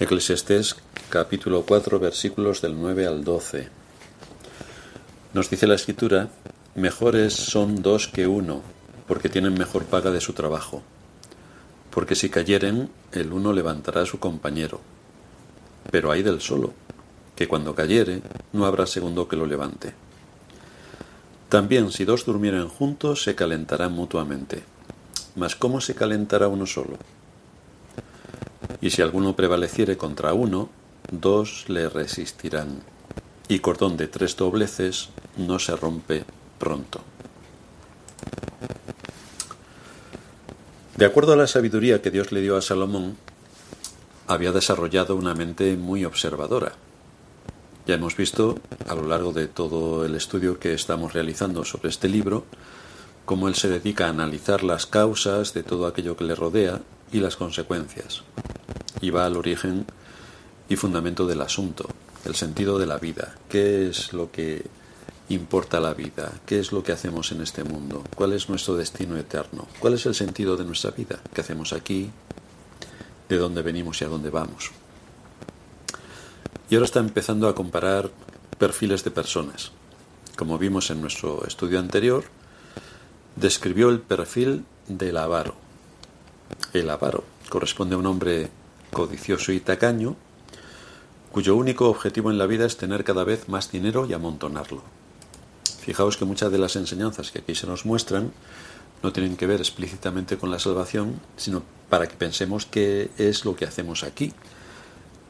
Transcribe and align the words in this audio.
Eclesiastés 0.00 0.76
capítulo 1.08 1.64
4 1.66 1.98
versículos 1.98 2.62
del 2.62 2.80
9 2.80 3.04
al 3.08 3.24
12. 3.24 3.68
Nos 5.34 5.50
dice 5.50 5.66
la 5.66 5.74
escritura, 5.74 6.28
mejores 6.76 7.34
son 7.34 7.82
dos 7.82 8.06
que 8.06 8.28
uno, 8.28 8.62
porque 9.08 9.28
tienen 9.28 9.54
mejor 9.54 9.86
paga 9.86 10.12
de 10.12 10.20
su 10.20 10.34
trabajo. 10.34 10.84
Porque 11.90 12.14
si 12.14 12.28
cayeren, 12.28 12.90
el 13.10 13.32
uno 13.32 13.52
levantará 13.52 14.02
a 14.02 14.06
su 14.06 14.20
compañero. 14.20 14.80
Pero 15.90 16.12
hay 16.12 16.22
del 16.22 16.40
solo, 16.40 16.74
que 17.34 17.48
cuando 17.48 17.74
cayere, 17.74 18.22
no 18.52 18.66
habrá 18.66 18.86
segundo 18.86 19.26
que 19.26 19.34
lo 19.34 19.46
levante. 19.46 19.94
También 21.48 21.90
si 21.90 22.04
dos 22.04 22.24
durmieren 22.24 22.68
juntos, 22.68 23.24
se 23.24 23.34
calentarán 23.34 23.94
mutuamente. 23.94 24.62
Mas 25.34 25.56
¿cómo 25.56 25.80
se 25.80 25.96
calentará 25.96 26.46
uno 26.46 26.66
solo? 26.66 26.98
Y 28.80 28.90
si 28.90 29.02
alguno 29.02 29.34
prevaleciere 29.34 29.96
contra 29.96 30.32
uno, 30.34 30.68
dos 31.10 31.64
le 31.68 31.88
resistirán. 31.88 32.80
Y 33.48 33.58
cordón 33.60 33.96
de 33.96 34.08
tres 34.08 34.36
dobleces 34.36 35.08
no 35.36 35.58
se 35.58 35.74
rompe 35.74 36.24
pronto. 36.58 37.00
De 40.96 41.06
acuerdo 41.06 41.32
a 41.32 41.36
la 41.36 41.46
sabiduría 41.46 42.02
que 42.02 42.10
Dios 42.10 42.32
le 42.32 42.40
dio 42.40 42.56
a 42.56 42.62
Salomón, 42.62 43.16
había 44.26 44.52
desarrollado 44.52 45.16
una 45.16 45.34
mente 45.34 45.76
muy 45.76 46.04
observadora. 46.04 46.72
Ya 47.86 47.94
hemos 47.94 48.16
visto 48.16 48.58
a 48.86 48.94
lo 48.94 49.06
largo 49.06 49.32
de 49.32 49.46
todo 49.46 50.04
el 50.04 50.14
estudio 50.14 50.58
que 50.58 50.74
estamos 50.74 51.14
realizando 51.14 51.64
sobre 51.64 51.88
este 51.88 52.08
libro 52.08 52.44
cómo 53.24 53.48
él 53.48 53.54
se 53.54 53.68
dedica 53.68 54.06
a 54.06 54.10
analizar 54.10 54.62
las 54.62 54.86
causas 54.86 55.54
de 55.54 55.62
todo 55.62 55.86
aquello 55.86 56.16
que 56.16 56.24
le 56.24 56.34
rodea 56.34 56.80
y 57.12 57.20
las 57.20 57.36
consecuencias 57.36 58.22
y 59.00 59.10
va 59.10 59.26
al 59.26 59.36
origen 59.36 59.86
y 60.68 60.76
fundamento 60.76 61.26
del 61.26 61.40
asunto, 61.40 61.88
el 62.24 62.34
sentido 62.34 62.78
de 62.78 62.86
la 62.86 62.98
vida, 62.98 63.36
qué 63.48 63.88
es 63.88 64.12
lo 64.12 64.30
que 64.30 64.64
importa 65.28 65.80
la 65.80 65.94
vida, 65.94 66.32
qué 66.46 66.58
es 66.58 66.72
lo 66.72 66.82
que 66.82 66.92
hacemos 66.92 67.32
en 67.32 67.42
este 67.42 67.64
mundo, 67.64 68.02
cuál 68.14 68.32
es 68.32 68.48
nuestro 68.48 68.76
destino 68.76 69.16
eterno, 69.16 69.66
cuál 69.78 69.94
es 69.94 70.06
el 70.06 70.14
sentido 70.14 70.56
de 70.56 70.64
nuestra 70.64 70.90
vida, 70.90 71.20
qué 71.34 71.40
hacemos 71.40 71.72
aquí, 71.72 72.10
de 73.28 73.36
dónde 73.36 73.62
venimos 73.62 74.00
y 74.00 74.04
a 74.04 74.08
dónde 74.08 74.30
vamos. 74.30 74.70
Y 76.70 76.74
ahora 76.74 76.86
está 76.86 77.00
empezando 77.00 77.48
a 77.48 77.54
comparar 77.54 78.10
perfiles 78.58 79.04
de 79.04 79.10
personas. 79.10 79.72
Como 80.36 80.58
vimos 80.58 80.90
en 80.90 81.00
nuestro 81.00 81.44
estudio 81.46 81.78
anterior, 81.78 82.24
describió 83.36 83.90
el 83.90 84.00
perfil 84.00 84.64
del 84.86 85.16
avaro. 85.16 85.54
El 86.72 86.90
avaro 86.90 87.24
corresponde 87.48 87.94
a 87.94 87.98
un 87.98 88.06
hombre 88.06 88.50
codicioso 88.92 89.52
y 89.52 89.60
tacaño, 89.60 90.16
cuyo 91.32 91.56
único 91.56 91.88
objetivo 91.88 92.30
en 92.30 92.38
la 92.38 92.46
vida 92.46 92.66
es 92.66 92.76
tener 92.76 93.04
cada 93.04 93.24
vez 93.24 93.48
más 93.48 93.70
dinero 93.70 94.06
y 94.06 94.12
amontonarlo. 94.12 94.82
Fijaos 95.80 96.16
que 96.16 96.24
muchas 96.24 96.50
de 96.50 96.58
las 96.58 96.76
enseñanzas 96.76 97.30
que 97.30 97.38
aquí 97.40 97.54
se 97.54 97.66
nos 97.66 97.86
muestran 97.86 98.32
no 99.02 99.12
tienen 99.12 99.36
que 99.36 99.46
ver 99.46 99.60
explícitamente 99.60 100.36
con 100.36 100.50
la 100.50 100.58
salvación, 100.58 101.20
sino 101.36 101.62
para 101.88 102.08
que 102.08 102.16
pensemos 102.16 102.66
qué 102.66 103.10
es 103.16 103.44
lo 103.44 103.56
que 103.56 103.64
hacemos 103.64 104.02
aquí. 104.02 104.32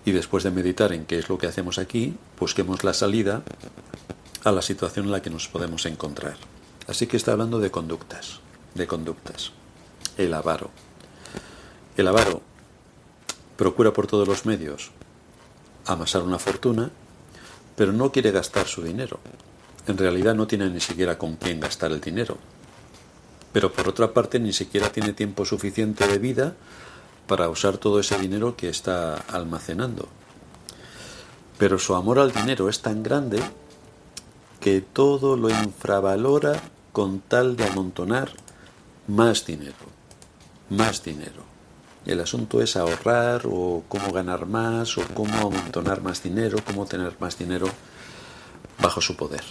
Y 0.05 0.13
después 0.13 0.45
de 0.45 0.51
meditar 0.51 0.93
en 0.93 1.05
qué 1.05 1.19
es 1.19 1.29
lo 1.29 1.37
que 1.39 1.47
hacemos 1.47 1.79
aquí, 1.79 2.15
busquemos 2.39 2.83
la 2.83 2.95
salida 2.95 3.43
a 4.45 4.53
la 4.53 4.63
situación 4.63 5.07
en 5.07 5.13
la 5.13 5.21
que 5.21 5.31
nos 5.31 5.49
podemos 5.49 5.85
encontrar. 5.85 6.37
Así 6.87 7.07
que 7.07 7.19
está 7.19 7.33
hablando 7.33 7.61
de 7.61 7.71
conductas, 7.71 8.41
de 8.75 8.87
conductas. 8.87 9.53
El 10.17 10.33
avaro. 10.33 10.71
El 11.97 12.09
avaro 12.09 12.43
procura 13.59 13.93
por 13.93 14.07
todos 14.07 14.27
los 14.27 14.47
medios 14.47 14.93
amasar 15.85 16.23
una 16.23 16.39
fortuna, 16.39 16.91
pero 17.75 17.93
no 17.93 18.13
quiere 18.13 18.31
gastar 18.31 18.67
su 18.69 18.83
dinero. 18.83 19.19
En 19.87 19.99
realidad 19.99 20.35
no 20.35 20.47
tiene 20.47 20.71
ni 20.71 20.81
siquiera 20.81 21.19
con 21.19 21.37
quién 21.37 21.59
gastar 21.61 21.91
el 21.91 22.01
dinero. 22.01 22.39
Pero 23.53 23.73
por 23.73 23.89
otra 23.89 24.13
parte 24.13 24.39
ni 24.39 24.53
siquiera 24.53 24.93
tiene 24.93 25.13
tiempo 25.13 25.45
suficiente 25.45 26.07
de 26.07 26.19
vida 26.19 26.55
para 27.27 27.49
usar 27.49 27.79
todo 27.79 27.99
ese 27.99 28.19
dinero 28.19 28.55
que 28.55 28.69
está 28.69 29.17
almacenando. 29.17 30.09
Pero 31.59 31.79
su 31.79 31.97
amor 31.97 32.21
al 32.21 32.33
dinero 32.33 32.69
es 32.69 32.81
tan 32.81 33.03
grande 33.03 33.43
que 34.61 34.83
todo 34.83 35.37
lo 35.37 35.51
infravalora 35.51 36.61
con 36.93 37.21
tal 37.21 37.57
de 37.57 37.65
amontonar 37.65 38.31
más 39.09 39.47
dinero, 39.47 39.75
más 40.69 41.03
dinero. 41.03 41.48
El 42.07 42.21
asunto 42.21 42.63
es 42.63 42.77
ahorrar 42.77 43.43
o 43.45 43.85
cómo 43.89 44.13
ganar 44.13 44.47
más 44.47 44.97
o 44.99 45.03
cómo 45.15 45.49
amontonar 45.49 46.01
más 46.03 46.23
dinero, 46.23 46.59
cómo 46.65 46.87
tener 46.87 47.15
más 47.21 47.39
dinero 47.39 47.69
bajo 48.81 49.01
su 49.01 49.17
poder. 49.17 49.45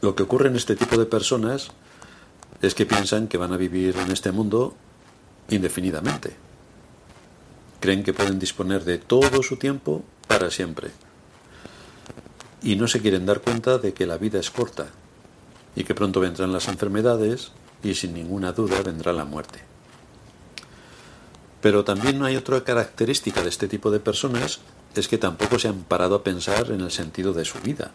Lo 0.00 0.14
que 0.14 0.22
ocurre 0.22 0.48
en 0.48 0.56
este 0.56 0.76
tipo 0.76 0.96
de 0.96 1.06
personas 1.06 1.70
es 2.62 2.74
que 2.74 2.86
piensan 2.86 3.28
que 3.28 3.38
van 3.38 3.52
a 3.52 3.56
vivir 3.56 3.96
en 3.96 4.10
este 4.10 4.32
mundo 4.32 4.74
indefinidamente. 5.48 6.36
Creen 7.80 8.02
que 8.02 8.12
pueden 8.12 8.38
disponer 8.38 8.84
de 8.84 8.98
todo 8.98 9.42
su 9.42 9.56
tiempo 9.56 10.02
para 10.26 10.50
siempre. 10.50 10.90
Y 12.62 12.76
no 12.76 12.88
se 12.88 13.00
quieren 13.00 13.26
dar 13.26 13.40
cuenta 13.40 13.78
de 13.78 13.92
que 13.94 14.06
la 14.06 14.18
vida 14.18 14.40
es 14.40 14.50
corta 14.50 14.86
y 15.76 15.84
que 15.84 15.94
pronto 15.94 16.18
vendrán 16.20 16.52
las 16.52 16.66
enfermedades 16.66 17.52
y 17.84 17.94
sin 17.94 18.14
ninguna 18.14 18.52
duda 18.52 18.82
vendrá 18.82 19.12
la 19.12 19.24
muerte. 19.24 19.60
Pero 21.60 21.84
también 21.84 22.22
hay 22.22 22.36
otra 22.36 22.62
característica 22.62 23.42
de 23.42 23.48
este 23.48 23.68
tipo 23.68 23.90
de 23.90 24.00
personas, 24.00 24.60
es 24.94 25.08
que 25.08 25.18
tampoco 25.18 25.58
se 25.58 25.68
han 25.68 25.82
parado 25.82 26.14
a 26.16 26.22
pensar 26.22 26.70
en 26.70 26.80
el 26.80 26.90
sentido 26.90 27.32
de 27.32 27.44
su 27.44 27.58
vida. 27.60 27.92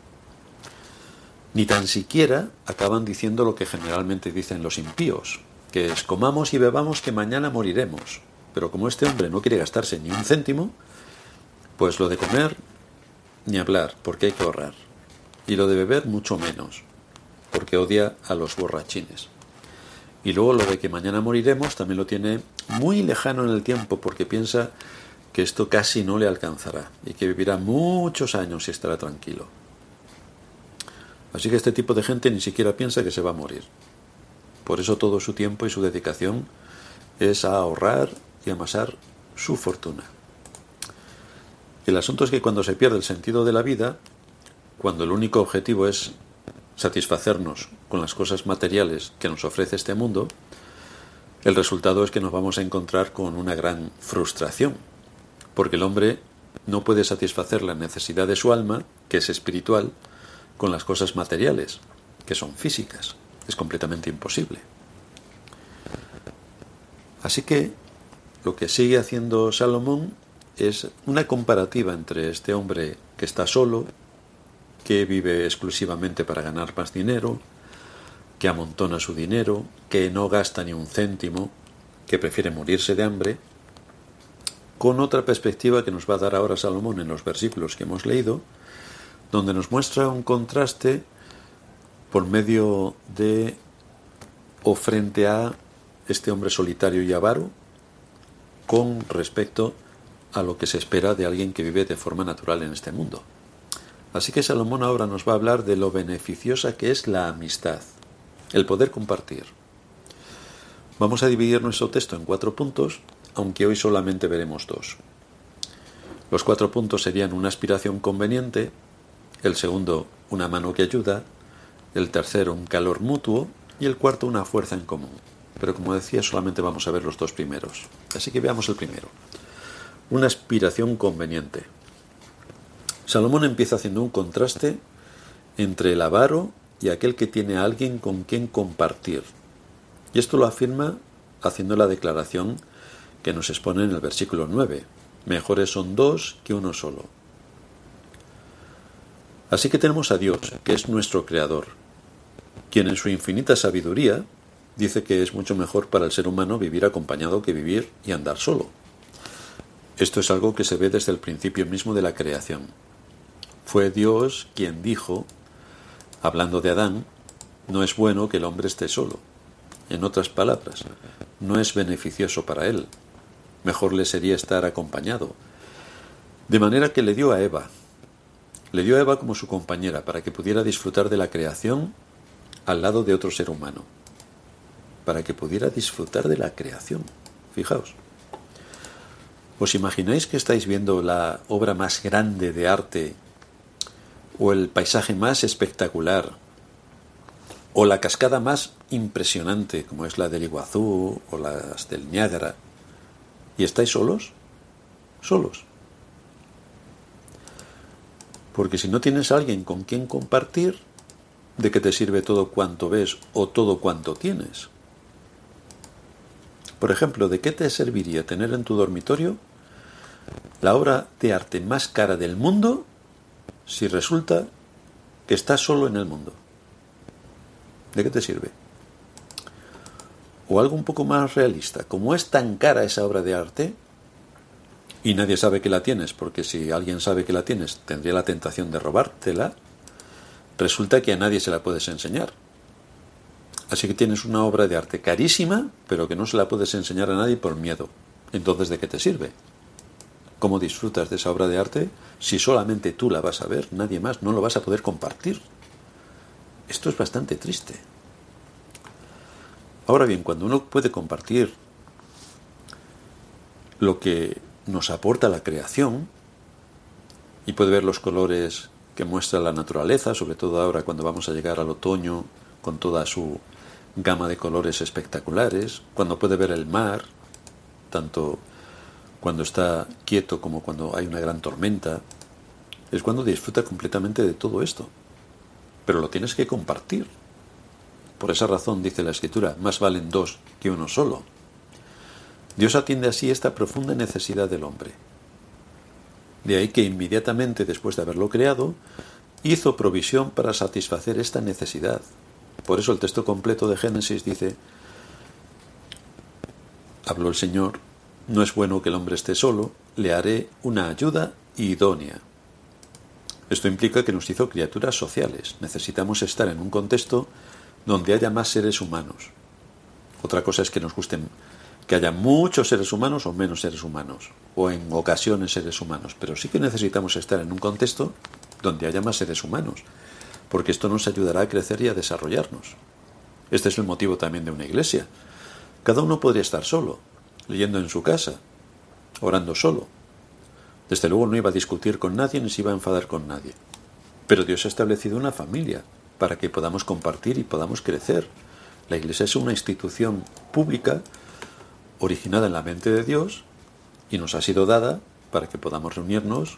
Ni 1.53 1.65
tan 1.65 1.87
siquiera 1.87 2.49
acaban 2.65 3.05
diciendo 3.05 3.45
lo 3.45 3.55
que 3.55 3.65
generalmente 3.65 4.31
dicen 4.31 4.63
los 4.63 4.77
impíos, 4.77 5.41
que 5.71 5.87
es 5.87 6.03
comamos 6.03 6.53
y 6.53 6.57
bebamos 6.57 7.01
que 7.01 7.11
mañana 7.11 7.49
moriremos. 7.49 8.21
Pero 8.53 8.71
como 8.71 8.87
este 8.87 9.05
hombre 9.05 9.29
no 9.29 9.41
quiere 9.41 9.57
gastarse 9.57 9.99
ni 9.99 10.09
un 10.09 10.25
céntimo, 10.25 10.71
pues 11.77 11.99
lo 11.99 12.09
de 12.09 12.17
comer, 12.17 12.55
ni 13.45 13.57
hablar, 13.57 13.95
porque 14.01 14.27
hay 14.27 14.31
que 14.31 14.43
ahorrar. 14.43 14.73
Y 15.47 15.55
lo 15.55 15.67
de 15.67 15.75
beber, 15.75 16.05
mucho 16.05 16.37
menos, 16.37 16.83
porque 17.51 17.77
odia 17.77 18.15
a 18.27 18.35
los 18.35 18.55
borrachines. 18.55 19.29
Y 20.23 20.33
luego 20.33 20.53
lo 20.53 20.65
de 20.65 20.79
que 20.79 20.89
mañana 20.89 21.21
moriremos 21.21 21.75
también 21.75 21.97
lo 21.97 22.05
tiene 22.05 22.39
muy 22.69 23.03
lejano 23.03 23.43
en 23.43 23.49
el 23.49 23.63
tiempo 23.63 23.99
porque 23.99 24.25
piensa 24.25 24.71
que 25.33 25.41
esto 25.41 25.67
casi 25.67 26.03
no 26.03 26.17
le 26.17 26.27
alcanzará 26.27 26.91
y 27.05 27.13
que 27.13 27.27
vivirá 27.27 27.57
muchos 27.57 28.35
años 28.35 28.67
y 28.67 28.71
estará 28.71 28.97
tranquilo. 28.97 29.47
Así 31.33 31.49
que 31.49 31.55
este 31.55 31.71
tipo 31.71 31.93
de 31.93 32.03
gente 32.03 32.29
ni 32.29 32.39
siquiera 32.39 32.77
piensa 32.77 33.03
que 33.03 33.11
se 33.11 33.21
va 33.21 33.31
a 33.31 33.33
morir. 33.33 33.63
Por 34.63 34.79
eso 34.79 34.97
todo 34.97 35.19
su 35.19 35.33
tiempo 35.33 35.65
y 35.65 35.69
su 35.69 35.81
dedicación 35.81 36.45
es 37.19 37.43
a 37.43 37.55
ahorrar 37.57 38.09
y 38.45 38.51
amasar 38.51 38.95
su 39.35 39.57
fortuna. 39.57 40.03
El 41.85 41.97
asunto 41.97 42.23
es 42.23 42.31
que 42.31 42.41
cuando 42.41 42.63
se 42.63 42.75
pierde 42.75 42.95
el 42.95 43.03
sentido 43.03 43.43
de 43.43 43.51
la 43.51 43.61
vida, 43.61 43.97
cuando 44.77 45.03
el 45.03 45.11
único 45.11 45.41
objetivo 45.41 45.87
es 45.87 46.11
satisfacernos 46.75 47.69
con 47.89 48.01
las 48.01 48.15
cosas 48.15 48.45
materiales 48.45 49.13
que 49.19 49.29
nos 49.29 49.45
ofrece 49.45 49.75
este 49.75 49.93
mundo, 49.93 50.27
el 51.43 51.55
resultado 51.55 52.03
es 52.03 52.11
que 52.11 52.21
nos 52.21 52.31
vamos 52.31 52.57
a 52.57 52.61
encontrar 52.61 53.11
con 53.11 53.35
una 53.35 53.55
gran 53.55 53.91
frustración, 53.99 54.75
porque 55.53 55.75
el 55.75 55.83
hombre 55.83 56.19
no 56.67 56.83
puede 56.83 57.03
satisfacer 57.03 57.61
la 57.61 57.75
necesidad 57.75 58.27
de 58.27 58.35
su 58.35 58.53
alma, 58.53 58.83
que 59.09 59.17
es 59.17 59.29
espiritual, 59.29 59.91
con 60.57 60.71
las 60.71 60.85
cosas 60.85 61.15
materiales, 61.15 61.79
que 62.25 62.35
son 62.35 62.53
físicas. 62.53 63.15
Es 63.47 63.55
completamente 63.55 64.09
imposible. 64.09 64.59
Así 67.23 67.41
que 67.41 67.71
lo 68.43 68.55
que 68.55 68.69
sigue 68.69 68.97
haciendo 68.97 69.51
Salomón 69.51 70.13
es 70.57 70.87
una 71.05 71.27
comparativa 71.27 71.93
entre 71.93 72.29
este 72.29 72.53
hombre 72.53 72.97
que 73.17 73.25
está 73.25 73.47
solo, 73.47 73.85
que 74.83 75.05
vive 75.05 75.45
exclusivamente 75.45 76.25
para 76.25 76.41
ganar 76.41 76.73
más 76.75 76.93
dinero, 76.93 77.39
que 78.39 78.47
amontona 78.47 78.99
su 78.99 79.13
dinero, 79.13 79.65
que 79.89 80.09
no 80.09 80.29
gasta 80.29 80.63
ni 80.63 80.73
un 80.73 80.87
céntimo, 80.87 81.49
que 82.07 82.19
prefiere 82.19 82.51
morirse 82.51 82.95
de 82.95 83.03
hambre, 83.03 83.37
con 84.77 84.99
otra 84.99 85.23
perspectiva 85.23 85.85
que 85.85 85.91
nos 85.91 86.09
va 86.09 86.15
a 86.15 86.17
dar 86.17 86.35
ahora 86.35 86.57
Salomón 86.57 86.99
en 86.99 87.07
los 87.07 87.23
versículos 87.23 87.75
que 87.75 87.83
hemos 87.83 88.05
leído, 88.05 88.41
donde 89.31 89.53
nos 89.53 89.71
muestra 89.71 90.09
un 90.09 90.23
contraste 90.23 91.03
por 92.11 92.27
medio 92.27 92.95
de 93.15 93.55
o 94.63 94.75
frente 94.75 95.27
a 95.27 95.53
este 96.07 96.31
hombre 96.31 96.49
solitario 96.49 97.01
y 97.01 97.13
avaro 97.13 97.49
con 98.67 99.07
respecto 99.09 99.73
a 100.33 100.43
lo 100.43 100.57
que 100.57 100.67
se 100.67 100.77
espera 100.77 101.15
de 101.15 101.25
alguien 101.25 101.53
que 101.53 101.63
vive 101.63 101.85
de 101.85 101.95
forma 101.95 102.23
natural 102.23 102.63
en 102.63 102.73
este 102.73 102.91
mundo. 102.91 103.23
Así 104.13 104.31
que 104.31 104.43
Salomón 104.43 104.83
ahora 104.83 105.07
nos 105.07 105.27
va 105.27 105.33
a 105.33 105.35
hablar 105.35 105.65
de 105.65 105.75
lo 105.75 105.91
beneficiosa 105.91 106.77
que 106.77 106.91
es 106.91 107.07
la 107.07 107.27
amistad, 107.27 107.81
el 108.53 108.65
poder 108.65 108.91
compartir. 108.91 109.45
Vamos 110.99 111.23
a 111.23 111.27
dividir 111.27 111.61
nuestro 111.63 111.89
texto 111.89 112.15
en 112.15 112.23
cuatro 112.23 112.55
puntos, 112.55 113.01
aunque 113.33 113.65
hoy 113.65 113.75
solamente 113.75 114.27
veremos 114.27 114.67
dos. 114.67 114.97
Los 116.29 116.43
cuatro 116.43 116.71
puntos 116.71 117.01
serían 117.01 117.33
una 117.33 117.47
aspiración 117.47 117.99
conveniente, 117.99 118.71
el 119.41 119.55
segundo 119.55 120.07
una 120.29 120.47
mano 120.47 120.73
que 120.73 120.83
ayuda, 120.83 121.23
el 121.95 122.11
tercero 122.11 122.53
un 122.53 122.65
calor 122.65 123.01
mutuo 123.01 123.47
y 123.79 123.85
el 123.85 123.97
cuarto 123.97 124.27
una 124.27 124.45
fuerza 124.45 124.75
en 124.75 124.81
común. 124.81 125.11
Pero 125.59 125.73
como 125.73 125.93
decía, 125.93 126.21
solamente 126.21 126.61
vamos 126.61 126.87
a 126.87 126.91
ver 126.91 127.03
los 127.03 127.17
dos 127.17 127.33
primeros. 127.33 127.83
Así 128.15 128.31
que 128.31 128.39
veamos 128.39 128.69
el 128.69 128.75
primero. 128.75 129.07
Una 130.09 130.27
aspiración 130.27 130.95
conveniente. 130.95 131.63
Salomón 133.13 133.43
empieza 133.43 133.75
haciendo 133.75 134.01
un 134.01 134.09
contraste 134.09 134.79
entre 135.59 135.93
el 135.93 136.01
avaro 136.01 136.49
y 136.81 136.89
aquel 136.89 137.13
que 137.13 137.27
tiene 137.27 137.57
a 137.57 137.63
alguien 137.63 137.99
con 137.99 138.23
quien 138.23 138.47
compartir. 138.47 139.21
Y 140.15 140.17
esto 140.17 140.35
lo 140.35 140.47
afirma 140.47 140.97
haciendo 141.43 141.75
la 141.75 141.85
declaración 141.85 142.57
que 143.21 143.31
nos 143.31 143.51
expone 143.51 143.83
en 143.83 143.91
el 143.91 143.99
versículo 143.99 144.47
9. 144.49 144.83
Mejores 145.27 145.69
son 145.69 145.95
dos 145.95 146.37
que 146.43 146.55
uno 146.55 146.73
solo. 146.73 147.05
Así 149.51 149.69
que 149.69 149.77
tenemos 149.77 150.11
a 150.11 150.17
Dios, 150.17 150.39
que 150.63 150.73
es 150.73 150.89
nuestro 150.89 151.23
Creador, 151.27 151.67
quien 152.71 152.87
en 152.87 152.95
su 152.95 153.09
infinita 153.09 153.55
sabiduría 153.55 154.25
dice 154.75 155.03
que 155.03 155.21
es 155.21 155.35
mucho 155.35 155.53
mejor 155.53 155.85
para 155.85 156.05
el 156.05 156.11
ser 156.11 156.27
humano 156.27 156.57
vivir 156.57 156.83
acompañado 156.83 157.43
que 157.43 157.53
vivir 157.53 157.91
y 158.07 158.11
andar 158.11 158.39
solo. 158.39 158.69
Esto 159.99 160.19
es 160.19 160.31
algo 160.31 160.55
que 160.55 160.63
se 160.63 160.77
ve 160.77 160.89
desde 160.89 161.11
el 161.11 161.19
principio 161.19 161.67
mismo 161.67 161.93
de 161.93 162.01
la 162.01 162.15
creación. 162.15 162.61
Fue 163.65 163.89
Dios 163.89 164.47
quien 164.55 164.83
dijo, 164.83 165.25
hablando 166.21 166.61
de 166.61 166.69
Adán, 166.69 167.05
no 167.67 167.83
es 167.83 167.95
bueno 167.95 168.29
que 168.29 168.37
el 168.37 168.43
hombre 168.43 168.67
esté 168.67 168.87
solo. 168.87 169.19
En 169.89 170.03
otras 170.03 170.29
palabras, 170.29 170.83
no 171.39 171.59
es 171.59 171.73
beneficioso 171.73 172.45
para 172.45 172.67
él. 172.67 172.87
Mejor 173.63 173.93
le 173.93 174.05
sería 174.05 174.35
estar 174.35 174.65
acompañado. 174.65 175.33
De 176.47 176.59
manera 176.59 176.91
que 176.91 177.01
le 177.01 177.15
dio 177.15 177.31
a 177.31 177.41
Eva. 177.41 177.69
Le 178.71 178.83
dio 178.83 178.97
a 178.97 178.99
Eva 178.99 179.19
como 179.19 179.35
su 179.35 179.47
compañera 179.47 180.03
para 180.03 180.21
que 180.21 180.31
pudiera 180.31 180.63
disfrutar 180.63 181.09
de 181.09 181.17
la 181.17 181.29
creación 181.29 181.93
al 182.65 182.81
lado 182.81 183.03
de 183.03 183.13
otro 183.13 183.31
ser 183.31 183.49
humano. 183.49 183.83
Para 185.05 185.23
que 185.23 185.33
pudiera 185.33 185.69
disfrutar 185.69 186.27
de 186.27 186.37
la 186.37 186.51
creación. 186.51 187.03
Fijaos. 187.53 187.93
¿Os 189.59 189.75
imagináis 189.75 190.27
que 190.27 190.37
estáis 190.37 190.65
viendo 190.65 191.01
la 191.01 191.41
obra 191.47 191.73
más 191.73 192.01
grande 192.03 192.51
de 192.51 192.67
arte 192.67 193.15
o 194.39 194.51
el 194.51 194.69
paisaje 194.69 195.13
más 195.13 195.43
espectacular 195.43 196.31
o 197.73 197.85
la 197.85 197.99
cascada 197.99 198.39
más 198.39 198.73
impresionante 198.89 199.83
como 199.85 200.05
es 200.05 200.17
la 200.17 200.29
del 200.29 200.43
Iguazú 200.43 201.21
o 201.31 201.37
las 201.37 201.89
del 201.89 202.09
Niágara 202.11 202.55
y 203.57 203.63
estáis 203.63 203.89
solos? 203.89 204.31
Solos. 205.21 205.63
Porque 208.53 208.77
si 208.77 208.87
no 208.87 209.01
tienes 209.01 209.31
a 209.31 209.37
alguien 209.37 209.63
con 209.63 209.83
quien 209.83 210.05
compartir, 210.05 210.79
¿de 211.57 211.71
qué 211.71 211.79
te 211.79 211.91
sirve 211.91 212.21
todo 212.21 212.49
cuanto 212.49 212.89
ves 212.89 213.17
o 213.33 213.49
todo 213.49 213.79
cuanto 213.79 214.13
tienes? 214.13 214.69
Por 216.79 216.91
ejemplo, 216.91 217.29
¿de 217.29 217.39
qué 217.39 217.51
te 217.51 217.69
serviría 217.69 218.25
tener 218.25 218.53
en 218.53 218.63
tu 218.63 218.75
dormitorio 218.75 219.37
la 220.61 220.75
obra 220.75 221.07
de 221.19 221.33
arte 221.33 221.61
más 221.61 221.87
cara 221.87 222.17
del 222.17 222.35
mundo 222.35 222.85
si 223.65 223.87
resulta 223.87 224.47
que 225.27 225.33
estás 225.33 225.61
solo 225.61 225.87
en 225.87 225.97
el 225.97 226.05
mundo? 226.05 226.33
¿De 227.95 228.03
qué 228.03 228.09
te 228.09 228.21
sirve? 228.21 228.51
O 230.49 230.59
algo 230.59 230.75
un 230.75 230.83
poco 230.83 231.05
más 231.05 231.35
realista, 231.35 231.83
como 231.83 232.15
es 232.15 232.29
tan 232.29 232.57
cara 232.57 232.83
esa 232.83 233.05
obra 233.05 233.21
de 233.21 233.33
arte 233.33 233.73
y 235.03 235.13
nadie 235.15 235.37
sabe 235.37 235.61
que 235.61 235.69
la 235.69 235.83
tienes, 235.83 236.13
porque 236.13 236.43
si 236.43 236.71
alguien 236.71 237.01
sabe 237.01 237.25
que 237.25 237.33
la 237.33 237.43
tienes 237.43 237.79
tendría 237.85 238.13
la 238.13 238.23
tentación 238.23 238.71
de 238.71 238.79
robártela, 238.79 239.53
resulta 240.57 241.01
que 241.01 241.13
a 241.13 241.17
nadie 241.17 241.39
se 241.39 241.51
la 241.51 241.61
puedes 241.61 241.87
enseñar. 241.87 242.31
Así 243.69 243.87
que 243.87 243.93
tienes 243.93 244.23
una 244.23 244.43
obra 244.43 244.67
de 244.67 244.75
arte 244.75 245.01
carísima, 245.01 245.69
pero 245.87 246.07
que 246.07 246.15
no 246.15 246.25
se 246.25 246.37
la 246.37 246.47
puedes 246.47 246.73
enseñar 246.73 247.09
a 247.09 247.15
nadie 247.15 247.37
por 247.37 247.55
miedo. 247.55 247.89
Entonces, 248.31 248.69
¿de 248.69 248.77
qué 248.77 248.87
te 248.87 248.99
sirve? 248.99 249.31
¿Cómo 250.43 250.59
disfrutas 250.59 251.09
de 251.09 251.15
esa 251.15 251.31
obra 251.31 251.47
de 251.47 251.57
arte 251.57 251.89
si 252.19 252.37
solamente 252.37 252.91
tú 252.91 253.09
la 253.09 253.21
vas 253.21 253.39
a 253.39 253.47
ver, 253.47 253.69
nadie 253.71 254.01
más, 254.01 254.21
no 254.23 254.33
lo 254.33 254.41
vas 254.41 254.57
a 254.57 254.61
poder 254.61 254.81
compartir? 254.81 255.39
Esto 256.67 256.89
es 256.89 256.97
bastante 256.97 257.37
triste. 257.37 257.79
Ahora 259.87 260.05
bien, 260.05 260.21
cuando 260.21 260.45
uno 260.45 260.65
puede 260.65 260.91
compartir 260.91 261.53
lo 263.79 264.01
que 264.01 264.37
nos 264.67 264.89
aporta 264.89 265.29
la 265.29 265.43
creación 265.43 266.09
y 267.45 267.53
puede 267.53 267.71
ver 267.71 267.85
los 267.85 268.01
colores 268.01 268.69
que 268.95 269.05
muestra 269.05 269.39
la 269.39 269.53
naturaleza, 269.53 270.13
sobre 270.13 270.35
todo 270.35 270.61
ahora 270.61 270.83
cuando 270.83 271.05
vamos 271.05 271.29
a 271.29 271.31
llegar 271.31 271.61
al 271.61 271.69
otoño 271.69 272.25
con 272.61 272.79
toda 272.79 273.05
su 273.05 273.39
gama 273.95 274.27
de 274.27 274.35
colores 274.35 274.81
espectaculares, 274.81 275.83
cuando 275.93 276.19
puede 276.19 276.35
ver 276.35 276.51
el 276.51 276.65
mar, 276.65 277.05
tanto 277.89 278.39
cuando 279.23 279.43
está 279.43 279.87
quieto 280.03 280.41
como 280.41 280.59
cuando 280.59 280.97
hay 280.97 281.07
una 281.07 281.21
gran 281.21 281.39
tormenta, 281.39 282.01
es 282.91 283.01
cuando 283.01 283.23
disfruta 283.23 283.63
completamente 283.63 284.21
de 284.21 284.33
todo 284.33 284.61
esto. 284.61 284.89
Pero 285.85 286.01
lo 286.01 286.09
tienes 286.09 286.35
que 286.35 286.45
compartir. 286.45 287.07
Por 288.17 288.31
esa 288.31 288.47
razón, 288.47 288.83
dice 288.83 289.01
la 289.01 289.11
Escritura, 289.11 289.55
más 289.61 289.79
valen 289.79 290.09
dos 290.09 290.39
que 290.59 290.69
uno 290.69 290.89
solo. 290.89 291.23
Dios 292.57 292.75
atiende 292.75 293.07
así 293.07 293.31
esta 293.31 293.55
profunda 293.55 293.95
necesidad 293.95 294.49
del 294.49 294.65
hombre. 294.65 294.91
De 296.43 296.57
ahí 296.57 296.67
que 296.67 296.83
inmediatamente 296.83 297.63
después 297.63 297.95
de 297.95 298.01
haberlo 298.01 298.27
creado, 298.27 298.75
hizo 299.41 299.77
provisión 299.77 300.31
para 300.31 300.53
satisfacer 300.53 301.17
esta 301.17 301.39
necesidad. 301.39 302.01
Por 302.65 302.77
eso 302.77 302.91
el 302.91 302.99
texto 302.99 303.23
completo 303.23 303.69
de 303.69 303.77
Génesis 303.77 304.25
dice, 304.25 304.57
habló 307.05 307.29
el 307.29 307.35
Señor, 307.35 307.79
no 308.27 308.41
es 308.41 308.55
bueno 308.55 308.81
que 308.81 308.89
el 308.89 308.95
hombre 308.95 309.15
esté 309.15 309.35
solo, 309.35 309.71
le 309.95 310.13
haré 310.13 310.49
una 310.63 310.89
ayuda 310.89 311.33
idónea. 311.57 312.19
Esto 313.49 313.67
implica 313.67 314.03
que 314.03 314.13
nos 314.13 314.29
hizo 314.29 314.49
criaturas 314.49 314.95
sociales. 314.95 315.55
Necesitamos 315.59 316.21
estar 316.23 316.47
en 316.47 316.59
un 316.59 316.69
contexto 316.69 317.27
donde 317.85 318.13
haya 318.13 318.29
más 318.29 318.47
seres 318.47 318.81
humanos. 318.81 319.29
Otra 320.21 320.43
cosa 320.43 320.61
es 320.61 320.71
que 320.71 320.79
nos 320.79 320.95
gusten 320.95 321.27
que 321.85 321.95
haya 321.95 322.11
muchos 322.11 322.69
seres 322.69 322.93
humanos 322.93 323.25
o 323.25 323.33
menos 323.33 323.59
seres 323.59 323.83
humanos, 323.83 324.31
o 324.55 324.71
en 324.71 324.87
ocasiones 324.91 325.51
seres 325.51 325.81
humanos, 325.81 326.15
pero 326.17 326.35
sí 326.35 326.47
que 326.47 326.59
necesitamos 326.59 327.17
estar 327.17 327.41
en 327.41 327.51
un 327.51 327.57
contexto 327.57 328.13
donde 328.61 328.87
haya 328.87 329.01
más 329.01 329.17
seres 329.17 329.43
humanos, 329.43 329.83
porque 330.49 330.71
esto 330.71 330.87
nos 330.87 331.07
ayudará 331.07 331.41
a 331.41 331.49
crecer 331.49 331.81
y 331.81 331.89
a 331.89 331.93
desarrollarnos. 331.93 332.75
Este 333.51 333.67
es 333.67 333.77
el 333.77 333.83
motivo 333.83 334.17
también 334.17 334.45
de 334.45 334.51
una 334.51 334.65
iglesia. 334.65 335.07
Cada 335.83 336.01
uno 336.01 336.21
podría 336.21 336.41
estar 336.41 336.63
solo, 336.63 336.99
leyendo 337.47 337.79
en 337.79 337.89
su 337.89 338.03
casa, 338.03 338.39
orando 339.21 339.55
solo. 339.55 339.87
Desde 340.89 341.09
luego 341.09 341.27
no 341.27 341.37
iba 341.37 341.49
a 341.49 341.53
discutir 341.53 341.99
con 341.99 342.15
nadie 342.15 342.41
ni 342.41 342.49
se 342.49 342.61
iba 342.61 342.71
a 342.71 342.75
enfadar 342.75 343.07
con 343.07 343.27
nadie. 343.27 343.53
Pero 344.27 344.43
Dios 344.43 344.65
ha 344.65 344.67
establecido 344.67 345.17
una 345.17 345.31
familia 345.31 345.83
para 346.17 346.37
que 346.37 346.49
podamos 346.49 346.83
compartir 346.83 347.37
y 347.37 347.43
podamos 347.43 347.81
crecer. 347.81 348.27
La 348.89 348.97
Iglesia 348.97 349.25
es 349.25 349.35
una 349.35 349.51
institución 349.51 350.23
pública 350.51 351.01
originada 351.99 352.47
en 352.47 352.53
la 352.53 352.63
mente 352.63 352.91
de 352.91 353.03
Dios 353.03 353.43
y 354.09 354.17
nos 354.17 354.35
ha 354.35 354.41
sido 354.41 354.65
dada 354.65 354.99
para 355.31 355.47
que 355.47 355.57
podamos 355.57 355.95
reunirnos 355.95 356.57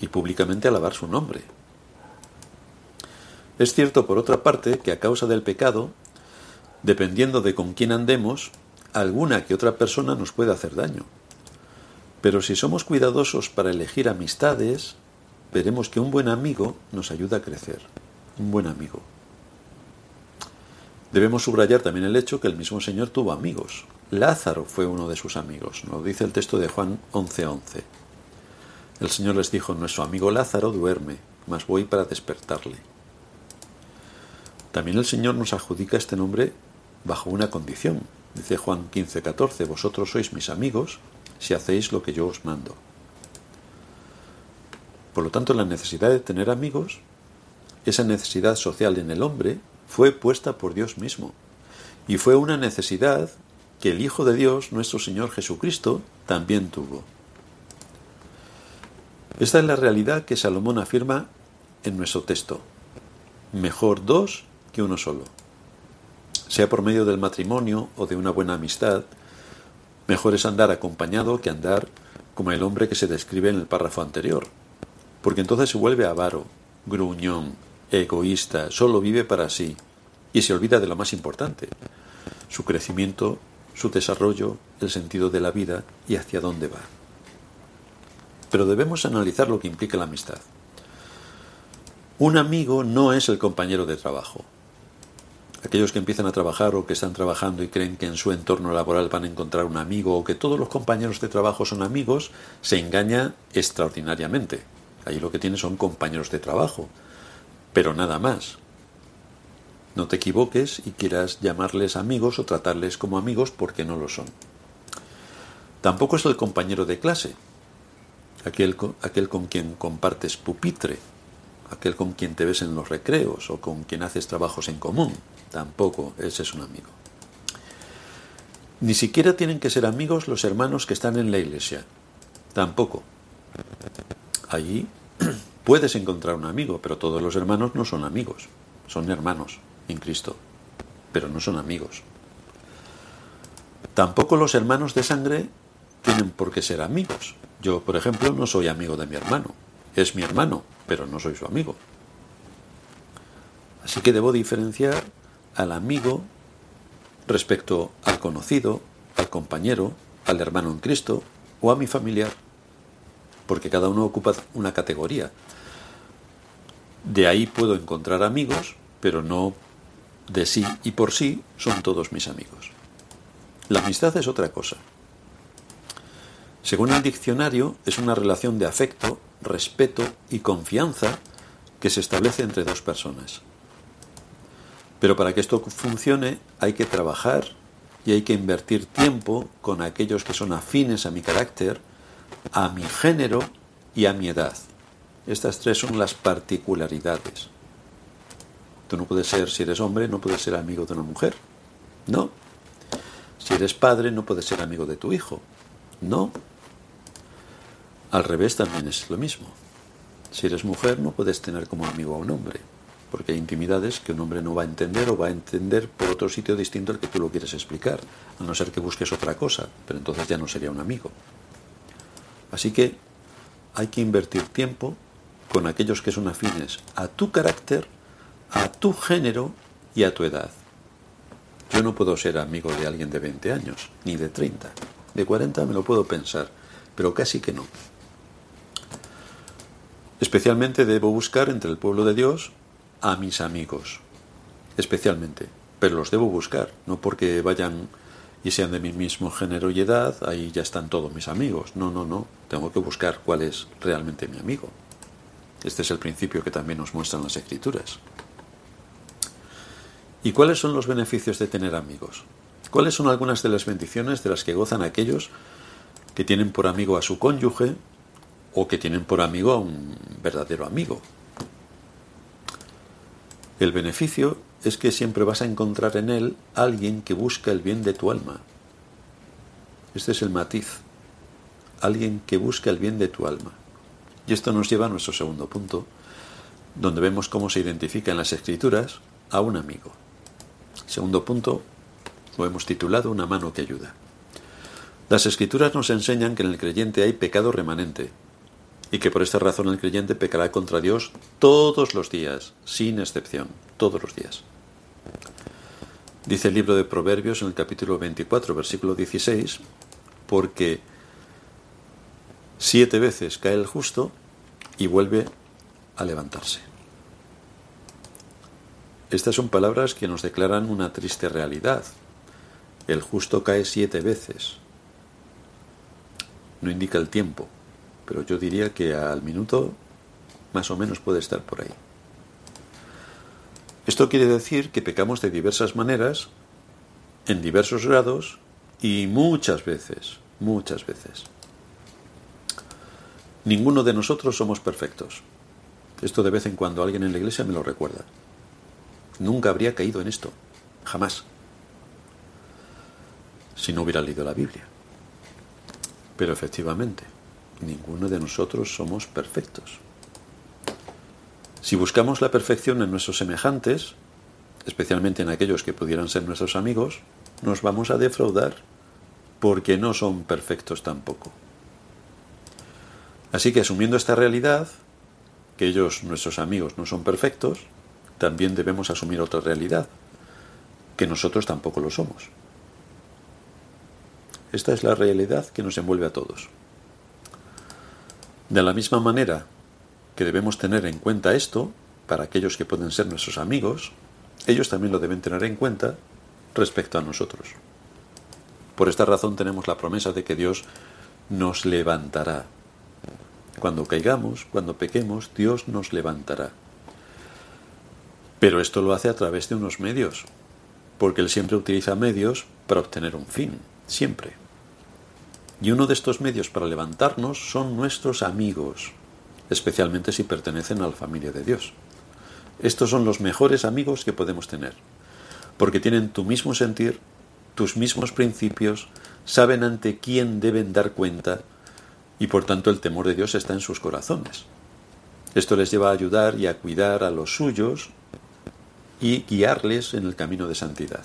y 0.00 0.08
públicamente 0.08 0.68
alabar 0.68 0.94
su 0.94 1.08
nombre. 1.08 1.42
Es 3.58 3.74
cierto, 3.74 4.06
por 4.06 4.18
otra 4.18 4.42
parte, 4.42 4.78
que 4.78 4.92
a 4.92 5.00
causa 5.00 5.26
del 5.26 5.42
pecado, 5.42 5.90
dependiendo 6.82 7.40
de 7.40 7.54
con 7.54 7.72
quién 7.72 7.90
andemos, 7.90 8.52
alguna 9.00 9.44
que 9.44 9.54
otra 9.54 9.76
persona 9.76 10.14
nos 10.14 10.32
puede 10.32 10.52
hacer 10.52 10.74
daño. 10.74 11.04
Pero 12.20 12.42
si 12.42 12.56
somos 12.56 12.84
cuidadosos 12.84 13.48
para 13.48 13.70
elegir 13.70 14.08
amistades, 14.08 14.96
veremos 15.52 15.88
que 15.88 16.00
un 16.00 16.10
buen 16.10 16.28
amigo 16.28 16.76
nos 16.92 17.10
ayuda 17.10 17.38
a 17.38 17.42
crecer 17.42 17.80
un 18.38 18.50
buen 18.50 18.66
amigo. 18.66 19.00
Debemos 21.12 21.44
subrayar 21.44 21.80
también 21.80 22.06
el 22.06 22.16
hecho 22.16 22.40
que 22.40 22.48
el 22.48 22.56
mismo 22.56 22.80
Señor 22.80 23.10
tuvo 23.10 23.32
amigos. 23.32 23.84
Lázaro 24.10 24.64
fue 24.64 24.86
uno 24.86 25.08
de 25.08 25.16
sus 25.16 25.36
amigos, 25.36 25.84
nos 25.90 26.04
dice 26.04 26.24
el 26.24 26.32
texto 26.32 26.58
de 26.58 26.68
Juan 26.68 26.98
11:11. 27.12 27.82
El 29.00 29.10
Señor 29.10 29.36
les 29.36 29.50
dijo, 29.50 29.74
nuestro 29.74 30.04
amigo 30.04 30.30
Lázaro 30.30 30.72
duerme, 30.72 31.18
mas 31.46 31.66
voy 31.66 31.84
para 31.84 32.04
despertarle. 32.04 32.76
También 34.72 34.98
el 34.98 35.04
Señor 35.04 35.34
nos 35.34 35.52
adjudica 35.52 35.96
este 35.96 36.16
nombre 36.16 36.52
bajo 37.04 37.30
una 37.30 37.50
condición. 37.50 38.00
Dice 38.36 38.58
Juan 38.58 38.90
15:14, 38.90 39.64
vosotros 39.64 40.10
sois 40.10 40.32
mis 40.34 40.50
amigos 40.50 40.98
si 41.38 41.54
hacéis 41.54 41.90
lo 41.90 42.02
que 42.02 42.12
yo 42.12 42.26
os 42.26 42.44
mando. 42.44 42.76
Por 45.14 45.24
lo 45.24 45.30
tanto, 45.30 45.54
la 45.54 45.64
necesidad 45.64 46.10
de 46.10 46.20
tener 46.20 46.50
amigos 46.50 47.00
esa 47.86 48.04
necesidad 48.04 48.56
social 48.56 48.98
en 48.98 49.10
el 49.10 49.22
hombre 49.22 49.58
fue 49.88 50.12
puesta 50.12 50.58
por 50.58 50.74
Dios 50.74 50.98
mismo. 50.98 51.32
Y 52.08 52.18
fue 52.18 52.34
una 52.36 52.56
necesidad 52.56 53.30
que 53.80 53.92
el 53.92 54.00
Hijo 54.00 54.24
de 54.24 54.34
Dios, 54.34 54.72
nuestro 54.72 54.98
Señor 54.98 55.30
Jesucristo, 55.30 56.02
también 56.26 56.68
tuvo. 56.68 57.04
Esta 59.38 59.60
es 59.60 59.64
la 59.64 59.76
realidad 59.76 60.24
que 60.24 60.36
Salomón 60.36 60.78
afirma 60.78 61.28
en 61.84 61.96
nuestro 61.96 62.22
texto. 62.22 62.60
Mejor 63.52 64.04
dos 64.04 64.44
que 64.72 64.82
uno 64.82 64.96
solo. 64.96 65.24
Sea 66.48 66.68
por 66.68 66.82
medio 66.82 67.04
del 67.04 67.18
matrimonio 67.18 67.88
o 67.96 68.06
de 68.06 68.16
una 68.16 68.30
buena 68.30 68.54
amistad, 68.54 69.04
mejor 70.06 70.34
es 70.34 70.46
andar 70.46 70.70
acompañado 70.70 71.40
que 71.40 71.50
andar 71.50 71.88
como 72.34 72.52
el 72.52 72.62
hombre 72.62 72.88
que 72.88 72.94
se 72.94 73.06
describe 73.06 73.50
en 73.50 73.56
el 73.56 73.66
párrafo 73.66 74.02
anterior, 74.02 74.46
porque 75.22 75.40
entonces 75.40 75.70
se 75.70 75.78
vuelve 75.78 76.06
avaro, 76.06 76.44
gruñón, 76.86 77.54
egoísta, 77.90 78.70
solo 78.70 79.00
vive 79.00 79.24
para 79.24 79.48
sí 79.48 79.76
y 80.32 80.42
se 80.42 80.52
olvida 80.52 80.78
de 80.78 80.86
lo 80.86 80.96
más 80.96 81.12
importante, 81.12 81.68
su 82.48 82.64
crecimiento, 82.64 83.38
su 83.74 83.90
desarrollo, 83.90 84.56
el 84.80 84.90
sentido 84.90 85.30
de 85.30 85.40
la 85.40 85.50
vida 85.50 85.84
y 86.06 86.16
hacia 86.16 86.40
dónde 86.40 86.68
va. 86.68 86.80
Pero 88.50 88.66
debemos 88.66 89.04
analizar 89.04 89.48
lo 89.48 89.58
que 89.58 89.68
implica 89.68 89.96
la 89.96 90.04
amistad. 90.04 90.38
Un 92.18 92.38
amigo 92.38 92.84
no 92.84 93.12
es 93.12 93.28
el 93.28 93.38
compañero 93.38 93.84
de 93.84 93.96
trabajo. 93.96 94.44
Aquellos 95.66 95.90
que 95.90 95.98
empiezan 95.98 96.26
a 96.26 96.32
trabajar 96.32 96.76
o 96.76 96.86
que 96.86 96.92
están 96.92 97.12
trabajando 97.12 97.64
y 97.64 97.66
creen 97.66 97.96
que 97.96 98.06
en 98.06 98.16
su 98.16 98.30
entorno 98.30 98.70
laboral 98.70 99.08
van 99.08 99.24
a 99.24 99.26
encontrar 99.26 99.64
un 99.64 99.78
amigo 99.78 100.16
o 100.16 100.22
que 100.22 100.36
todos 100.36 100.60
los 100.60 100.68
compañeros 100.68 101.20
de 101.20 101.26
trabajo 101.26 101.64
son 101.64 101.82
amigos, 101.82 102.30
se 102.62 102.78
engaña 102.78 103.34
extraordinariamente. 103.52 104.62
Ahí 105.04 105.18
lo 105.18 105.32
que 105.32 105.40
tiene 105.40 105.56
son 105.56 105.76
compañeros 105.76 106.30
de 106.30 106.38
trabajo, 106.38 106.88
pero 107.72 107.94
nada 107.94 108.20
más. 108.20 108.58
No 109.96 110.06
te 110.06 110.14
equivoques 110.14 110.82
y 110.86 110.92
quieras 110.92 111.40
llamarles 111.40 111.96
amigos 111.96 112.38
o 112.38 112.44
tratarles 112.44 112.96
como 112.96 113.18
amigos 113.18 113.50
porque 113.50 113.84
no 113.84 113.96
lo 113.96 114.08
son. 114.08 114.26
Tampoco 115.80 116.14
es 116.14 116.24
el 116.26 116.36
compañero 116.36 116.86
de 116.86 117.00
clase, 117.00 117.34
aquel, 118.44 118.76
aquel 119.02 119.28
con 119.28 119.46
quien 119.46 119.74
compartes 119.74 120.36
pupitre, 120.36 121.00
aquel 121.70 121.96
con 121.96 122.12
quien 122.12 122.34
te 122.34 122.44
ves 122.44 122.62
en 122.62 122.74
los 122.74 122.88
recreos 122.88 123.50
o 123.50 123.60
con 123.60 123.84
quien 123.84 124.02
haces 124.02 124.26
trabajos 124.26 124.68
en 124.68 124.78
común. 124.78 125.12
Tampoco 125.50 126.12
ese 126.18 126.42
es 126.42 126.54
un 126.54 126.62
amigo. 126.62 126.88
Ni 128.80 128.94
siquiera 128.94 129.36
tienen 129.36 129.58
que 129.58 129.70
ser 129.70 129.86
amigos 129.86 130.28
los 130.28 130.44
hermanos 130.44 130.86
que 130.86 130.94
están 130.94 131.16
en 131.18 131.30
la 131.30 131.38
iglesia. 131.38 131.84
Tampoco. 132.52 133.02
Allí 134.48 134.86
puedes 135.64 135.94
encontrar 135.94 136.36
un 136.36 136.44
amigo, 136.44 136.80
pero 136.82 136.98
todos 136.98 137.22
los 137.22 137.36
hermanos 137.36 137.74
no 137.74 137.84
son 137.84 138.04
amigos. 138.04 138.48
Son 138.86 139.10
hermanos 139.10 139.60
en 139.88 139.98
Cristo, 139.98 140.36
pero 141.12 141.28
no 141.28 141.40
son 141.40 141.56
amigos. 141.56 142.02
Tampoco 143.94 144.36
los 144.36 144.54
hermanos 144.54 144.94
de 144.94 145.02
sangre 145.02 145.48
tienen 146.02 146.30
por 146.30 146.52
qué 146.52 146.60
ser 146.60 146.82
amigos. 146.82 147.34
Yo, 147.62 147.80
por 147.80 147.96
ejemplo, 147.96 148.32
no 148.32 148.46
soy 148.46 148.68
amigo 148.68 148.96
de 148.96 149.06
mi 149.06 149.16
hermano. 149.16 149.54
Es 149.96 150.14
mi 150.14 150.22
hermano, 150.22 150.62
pero 150.86 151.06
no 151.06 151.18
soy 151.18 151.34
su 151.34 151.46
amigo. 151.46 151.74
Así 153.82 154.00
que 154.02 154.12
debo 154.12 154.30
diferenciar 154.30 155.04
al 155.54 155.72
amigo 155.72 156.22
respecto 157.26 157.90
al 158.04 158.20
conocido, 158.20 158.82
al 159.16 159.30
compañero, 159.30 159.94
al 160.26 160.40
hermano 160.40 160.70
en 160.70 160.78
Cristo 160.78 161.22
o 161.60 161.70
a 161.70 161.76
mi 161.76 161.86
familiar, 161.86 162.30
porque 163.46 163.70
cada 163.70 163.88
uno 163.88 164.04
ocupa 164.04 164.34
una 164.54 164.74
categoría. 164.74 165.30
De 167.04 167.26
ahí 167.26 167.46
puedo 167.46 167.74
encontrar 167.74 168.22
amigos, 168.22 168.76
pero 169.00 169.22
no 169.22 169.54
de 170.28 170.44
sí 170.44 170.66
y 170.82 170.90
por 170.90 171.12
sí 171.12 171.42
son 171.56 171.82
todos 171.82 172.12
mis 172.12 172.28
amigos. 172.28 172.70
La 173.68 173.80
amistad 173.80 174.16
es 174.16 174.28
otra 174.28 174.50
cosa. 174.50 174.76
Según 176.62 176.90
el 176.90 177.02
diccionario, 177.02 177.76
es 177.86 177.98
una 177.98 178.14
relación 178.14 178.58
de 178.58 178.66
afecto, 178.66 179.20
respeto 179.42 180.02
y 180.30 180.40
confianza 180.40 181.18
que 181.80 181.90
se 181.90 182.00
establece 182.00 182.42
entre 182.42 182.64
dos 182.64 182.82
personas. 182.82 183.42
Pero 185.00 185.16
para 185.16 185.34
que 185.34 185.40
esto 185.40 185.60
funcione 185.60 186.38
hay 186.58 186.72
que 186.72 186.86
trabajar 186.86 187.44
y 188.04 188.12
hay 188.12 188.22
que 188.22 188.32
invertir 188.32 188.86
tiempo 188.86 189.48
con 189.60 189.82
aquellos 189.82 190.24
que 190.24 190.32
son 190.32 190.52
afines 190.52 191.06
a 191.06 191.10
mi 191.10 191.20
carácter, 191.20 191.80
a 192.52 192.68
mi 192.70 192.82
género 192.82 193.40
y 193.94 194.06
a 194.06 194.12
mi 194.12 194.28
edad. 194.28 194.56
Estas 195.26 195.58
tres 195.58 195.78
son 195.78 195.98
las 195.98 196.14
particularidades. 196.14 197.48
Tú 198.88 198.96
no 198.96 199.04
puedes 199.04 199.26
ser, 199.26 199.50
si 199.50 199.64
eres 199.64 199.80
hombre, 199.80 200.06
no 200.06 200.20
puedes 200.20 200.40
ser 200.40 200.54
amigo 200.54 200.86
de 200.86 200.92
una 200.94 201.02
mujer. 201.02 201.34
No. 202.06 202.30
Si 203.38 203.54
eres 203.54 203.74
padre, 203.74 204.12
no 204.12 204.24
puedes 204.24 204.44
ser 204.44 204.60
amigo 204.60 204.86
de 204.86 204.96
tu 204.96 205.12
hijo. 205.12 205.40
No. 206.00 206.30
Al 208.10 208.24
revés 208.24 208.56
también 208.56 208.86
es 208.88 209.10
lo 209.10 209.16
mismo. 209.16 209.48
Si 210.30 210.46
eres 210.46 210.64
mujer 210.64 210.98
no 210.98 211.12
puedes 211.12 211.40
tener 211.40 211.68
como 211.68 211.86
amigo 211.86 212.14
a 212.14 212.18
un 212.18 212.30
hombre, 212.30 212.60
porque 213.10 213.32
hay 213.32 213.38
intimidades 213.38 214.00
que 214.00 214.12
un 214.12 214.20
hombre 214.20 214.42
no 214.42 214.54
va 214.54 214.62
a 214.62 214.66
entender 214.66 215.08
o 215.08 215.16
va 215.16 215.28
a 215.28 215.30
entender 215.30 215.88
por 215.88 216.10
otro 216.10 216.28
sitio 216.28 216.56
distinto 216.56 216.92
al 216.92 216.98
que 216.98 217.06
tú 217.06 217.18
lo 217.18 217.30
quieres 217.30 217.54
explicar, 217.54 218.00
a 218.38 218.44
no 218.44 218.54
ser 218.54 218.70
que 218.70 218.80
busques 218.80 219.12
otra 219.12 219.36
cosa, 219.36 219.68
pero 219.86 219.98
entonces 219.98 220.28
ya 220.28 220.38
no 220.38 220.46
sería 220.48 220.70
un 220.70 220.80
amigo. 220.80 221.10
Así 222.52 222.70
que 222.70 222.94
hay 223.74 223.88
que 223.88 224.00
invertir 224.00 224.42
tiempo 224.48 224.96
con 225.52 225.66
aquellos 225.66 226.02
que 226.02 226.12
son 226.12 226.28
afines 226.28 226.80
a 226.94 227.08
tu 227.08 227.30
carácter, 227.30 227.86
a 228.50 228.70
tu 228.70 228.92
género 228.92 229.52
y 229.94 230.04
a 230.04 230.14
tu 230.14 230.24
edad. 230.24 230.50
Yo 231.72 231.82
no 231.82 231.94
puedo 231.94 232.16
ser 232.16 232.38
amigo 232.38 232.72
de 232.72 232.86
alguien 232.86 233.10
de 233.10 233.18
20 233.18 233.52
años, 233.52 233.90
ni 234.04 234.16
de 234.16 234.28
30. 234.28 234.70
De 235.14 235.24
40 235.24 235.66
me 235.66 235.74
lo 235.74 235.82
puedo 235.82 236.06
pensar, 236.06 236.48
pero 236.94 237.12
casi 237.12 237.40
que 237.40 237.52
no. 237.52 237.66
Especialmente 240.20 240.86
debo 240.86 241.10
buscar 241.10 241.48
entre 241.48 241.70
el 241.70 241.76
pueblo 241.76 242.04
de 242.04 242.14
Dios 242.14 242.52
a 243.02 243.16
mis 243.16 243.40
amigos. 243.40 244.00
Especialmente. 244.76 245.48
Pero 245.78 245.96
los 245.96 246.10
debo 246.10 246.26
buscar, 246.26 246.72
no 246.86 247.00
porque 247.00 247.42
vayan 247.42 247.88
y 248.42 248.50
sean 248.52 248.70
de 248.70 248.80
mi 248.80 248.92
mismo 248.92 249.30
género 249.30 249.70
y 249.70 249.80
edad, 249.80 250.16
ahí 250.26 250.50
ya 250.52 250.62
están 250.62 250.88
todos 250.88 251.12
mis 251.12 251.28
amigos. 251.28 251.72
No, 251.74 251.90
no, 251.90 252.04
no. 252.04 252.26
Tengo 252.48 252.72
que 252.72 252.78
buscar 252.78 253.20
cuál 253.24 253.42
es 253.42 253.66
realmente 253.80 254.28
mi 254.28 254.38
amigo. 254.38 254.70
Este 255.64 255.82
es 255.82 255.90
el 255.90 255.98
principio 255.98 256.44
que 256.44 256.50
también 256.50 256.78
nos 256.78 256.94
muestran 256.94 257.22
las 257.22 257.36
escrituras. 257.36 257.98
¿Y 260.22 260.32
cuáles 260.32 260.58
son 260.58 260.74
los 260.74 260.86
beneficios 260.86 261.38
de 261.38 261.46
tener 261.46 261.74
amigos? 261.74 262.24
¿Cuáles 262.70 262.94
son 262.94 263.08
algunas 263.08 263.42
de 263.42 263.48
las 263.48 263.66
bendiciones 263.66 264.22
de 264.22 264.30
las 264.30 264.44
que 264.44 264.54
gozan 264.54 264.82
aquellos 264.82 265.30
que 266.14 266.24
tienen 266.24 266.52
por 266.52 266.66
amigo 266.66 266.96
a 266.96 267.02
su 267.02 267.18
cónyuge 267.18 267.74
o 268.56 268.66
que 268.66 268.78
tienen 268.78 269.04
por 269.04 269.20
amigo 269.20 269.52
a 269.52 269.58
un 269.58 269.94
verdadero 270.22 270.64
amigo. 270.64 271.00
El 273.60 273.70
beneficio 273.70 274.38
es 274.64 274.78
que 274.78 274.90
siempre 274.90 275.24
vas 275.24 275.42
a 275.42 275.44
encontrar 275.44 275.96
en 275.98 276.08
él 276.08 276.36
alguien 276.54 277.02
que 277.02 277.12
busca 277.12 277.52
el 277.52 277.60
bien 277.60 277.84
de 277.84 277.92
tu 277.92 278.10
alma. 278.10 278.40
Este 279.94 280.12
es 280.12 280.22
el 280.22 280.30
matiz. 280.30 280.78
Alguien 281.82 282.22
que 282.26 282.38
busca 282.38 282.70
el 282.70 282.78
bien 282.78 282.98
de 282.98 283.08
tu 283.08 283.26
alma. 283.26 283.52
Y 284.26 284.32
esto 284.32 284.52
nos 284.52 284.70
lleva 284.70 284.86
a 284.86 284.88
nuestro 284.88 285.12
segundo 285.12 285.46
punto, 285.48 285.84
donde 286.74 287.02
vemos 287.02 287.28
cómo 287.28 287.50
se 287.50 287.60
identifica 287.60 288.10
en 288.10 288.16
las 288.16 288.32
escrituras 288.32 289.00
a 289.30 289.42
un 289.42 289.58
amigo. 289.58 289.92
Segundo 290.86 291.26
punto, 291.26 291.62
lo 292.38 292.46
hemos 292.46 292.64
titulado 292.64 293.10
Una 293.10 293.26
mano 293.26 293.52
que 293.52 293.60
ayuda. 293.60 293.92
Las 295.10 295.26
escrituras 295.26 295.74
nos 295.74 295.90
enseñan 295.90 296.34
que 296.34 296.42
en 296.42 296.50
el 296.50 296.58
creyente 296.58 297.02
hay 297.02 297.12
pecado 297.12 297.52
remanente, 297.52 298.10
y 298.90 298.98
que 298.98 299.10
por 299.10 299.22
esta 299.22 299.38
razón 299.38 299.68
el 299.68 299.78
creyente 299.78 300.14
pecará 300.14 300.52
contra 300.52 300.80
Dios 300.80 301.12
todos 301.38 301.94
los 301.94 302.10
días, 302.10 302.52
sin 302.64 303.00
excepción, 303.00 303.48
todos 303.76 304.02
los 304.02 304.14
días. 304.14 304.42
Dice 306.26 306.48
el 306.48 306.54
libro 306.54 306.74
de 306.74 306.84
Proverbios 306.84 307.42
en 307.42 307.48
el 307.48 307.54
capítulo 307.54 307.98
24, 307.98 308.54
versículo 308.54 308.94
16, 308.94 309.60
porque 310.26 310.80
siete 312.58 312.98
veces 312.98 313.38
cae 313.38 313.54
el 313.54 313.66
justo 313.66 314.10
y 314.78 314.86
vuelve 314.86 315.26
a 315.96 316.04
levantarse. 316.04 316.60
Estas 319.10 319.36
son 319.36 319.48
palabras 319.48 319.94
que 319.94 320.08
nos 320.08 320.22
declaran 320.22 320.68
una 320.68 320.92
triste 320.92 321.28
realidad. 321.28 321.84
El 322.88 323.02
justo 323.02 323.44
cae 323.44 323.64
siete 323.64 324.00
veces. 324.00 324.56
No 326.60 326.70
indica 326.70 326.98
el 326.98 327.08
tiempo, 327.08 327.48
pero 328.06 328.22
yo 328.22 328.38
diría 328.38 328.72
que 328.72 328.94
al 328.94 329.22
minuto 329.22 329.72
más 330.52 330.70
o 330.70 330.76
menos 330.76 331.00
puede 331.00 331.18
estar 331.18 331.42
por 331.42 331.60
ahí. 331.60 331.70
Esto 333.86 334.08
quiere 334.08 334.26
decir 334.26 334.70
que 334.70 334.82
pecamos 334.82 335.20
de 335.20 335.30
diversas 335.30 335.76
maneras, 335.76 336.28
en 337.26 337.42
diversos 337.42 337.86
grados 337.86 338.38
y 338.80 339.06
muchas 339.06 339.64
veces, 339.64 340.18
muchas 340.40 340.86
veces. 340.86 341.24
Ninguno 343.44 343.84
de 343.84 343.94
nosotros 343.94 344.36
somos 344.36 344.60
perfectos. 344.60 345.22
Esto 346.02 346.22
de 346.22 346.30
vez 346.30 346.46
en 346.46 346.56
cuando 346.56 346.82
alguien 346.82 347.04
en 347.04 347.12
la 347.12 347.18
iglesia 347.18 347.44
me 347.44 347.52
lo 347.52 347.62
recuerda. 347.62 348.04
Nunca 349.18 349.50
habría 349.50 349.74
caído 349.74 350.00
en 350.00 350.08
esto, 350.08 350.30
jamás, 350.84 351.24
si 353.54 353.72
no 353.72 353.82
hubiera 353.82 354.02
leído 354.02 354.24
la 354.24 354.34
Biblia. 354.34 354.64
Pero 356.16 356.32
efectivamente, 356.32 357.04
ninguno 357.60 358.08
de 358.08 358.18
nosotros 358.18 358.74
somos 358.74 359.06
perfectos. 359.06 359.78
Si 361.60 361.76
buscamos 361.76 362.20
la 362.20 362.30
perfección 362.30 362.82
en 362.82 362.90
nuestros 362.90 363.18
semejantes, 363.18 363.94
especialmente 364.66 365.22
en 365.22 365.30
aquellos 365.30 365.62
que 365.62 365.72
pudieran 365.72 366.08
ser 366.08 366.22
nuestros 366.24 366.56
amigos, 366.56 367.00
nos 367.42 367.62
vamos 367.62 367.90
a 367.90 367.98
defraudar, 367.98 368.54
porque 369.40 369.76
no 369.76 369.94
son 369.94 370.22
perfectos 370.22 370.82
tampoco. 370.82 371.32
Así 373.32 373.52
que 373.52 373.60
asumiendo 373.60 373.96
esta 373.96 374.14
realidad, 374.14 374.68
que 375.56 375.66
ellos, 375.66 376.04
nuestros 376.04 376.38
amigos, 376.38 376.78
no 376.78 376.86
son 376.86 377.04
perfectos, 377.04 377.60
también 378.18 378.54
debemos 378.54 378.90
asumir 378.90 379.20
otra 379.20 379.40
realidad, 379.40 379.88
que 380.96 381.06
nosotros 381.06 381.46
tampoco 381.46 381.80
lo 381.80 381.90
somos. 381.90 382.30
Esta 384.52 384.72
es 384.72 384.84
la 384.84 384.94
realidad 384.94 385.46
que 385.48 385.62
nos 385.62 385.76
envuelve 385.76 386.06
a 386.06 386.12
todos. 386.12 386.48
De 388.48 388.62
la 388.62 388.72
misma 388.72 389.00
manera 389.00 389.46
que 390.14 390.24
debemos 390.24 390.58
tener 390.58 390.86
en 390.86 390.98
cuenta 390.98 391.34
esto, 391.34 391.72
para 392.06 392.24
aquellos 392.24 392.56
que 392.56 392.64
pueden 392.64 392.92
ser 392.92 393.06
nuestros 393.06 393.38
amigos, 393.38 393.92
ellos 394.46 394.68
también 394.68 394.92
lo 394.92 394.98
deben 394.98 395.20
tener 395.20 395.42
en 395.44 395.56
cuenta 395.56 395.96
respecto 396.54 396.98
a 396.98 397.02
nosotros. 397.02 397.48
Por 398.76 398.88
esta 398.88 399.04
razón 399.04 399.36
tenemos 399.36 399.66
la 399.66 399.76
promesa 399.76 400.12
de 400.12 400.22
que 400.22 400.36
Dios 400.36 400.64
nos 401.28 401.64
levantará. 401.64 402.44
Cuando 403.58 403.86
caigamos, 403.86 404.46
cuando 404.52 404.76
pequemos, 404.76 405.30
Dios 405.34 405.66
nos 405.66 405.92
levantará. 405.92 406.50
Pero 408.38 408.60
esto 408.60 408.82
lo 408.82 408.92
hace 408.92 409.08
a 409.08 409.16
través 409.16 409.48
de 409.48 409.54
unos 409.54 409.80
medios, 409.80 410.24
porque 410.98 411.22
Él 411.22 411.30
siempre 411.30 411.56
utiliza 411.56 411.94
medios 411.94 412.44
para 412.66 412.80
obtener 412.80 413.16
un 413.16 413.26
fin, 413.26 413.58
siempre. 413.86 414.45
Y 415.60 415.70
uno 415.70 415.86
de 415.86 415.94
estos 415.94 416.20
medios 416.20 416.50
para 416.50 416.66
levantarnos 416.66 417.50
son 417.50 417.76
nuestros 417.76 418.22
amigos, 418.22 418.92
especialmente 419.48 420.12
si 420.12 420.22
pertenecen 420.22 420.82
a 420.82 420.86
la 420.86 420.92
familia 420.92 421.32
de 421.32 421.44
Dios. 421.44 421.72
Estos 422.58 422.90
son 422.90 423.04
los 423.04 423.20
mejores 423.20 423.64
amigos 423.64 424.04
que 424.04 424.12
podemos 424.12 424.48
tener, 424.48 424.74
porque 425.56 425.80
tienen 425.80 426.10
tu 426.10 426.24
mismo 426.24 426.54
sentir, 426.54 427.00
tus 427.54 427.76
mismos 427.76 428.12
principios, 428.12 428.88
saben 429.24 429.64
ante 429.64 429.98
quién 429.98 430.40
deben 430.40 430.72
dar 430.72 430.92
cuenta 430.92 431.40
y 432.18 432.28
por 432.28 432.44
tanto 432.44 432.70
el 432.70 432.80
temor 432.80 433.06
de 433.06 433.14
Dios 433.14 433.34
está 433.34 433.52
en 433.52 433.60
sus 433.60 433.80
corazones. 433.80 434.44
Esto 435.34 435.56
les 435.56 435.70
lleva 435.70 435.90
a 435.90 435.92
ayudar 435.92 436.38
y 436.38 436.46
a 436.46 436.58
cuidar 436.58 437.04
a 437.04 437.10
los 437.10 437.36
suyos 437.36 437.90
y 439.00 439.24
guiarles 439.28 439.92
en 439.94 440.06
el 440.06 440.16
camino 440.16 440.48
de 440.48 440.54
santidad. 440.54 441.04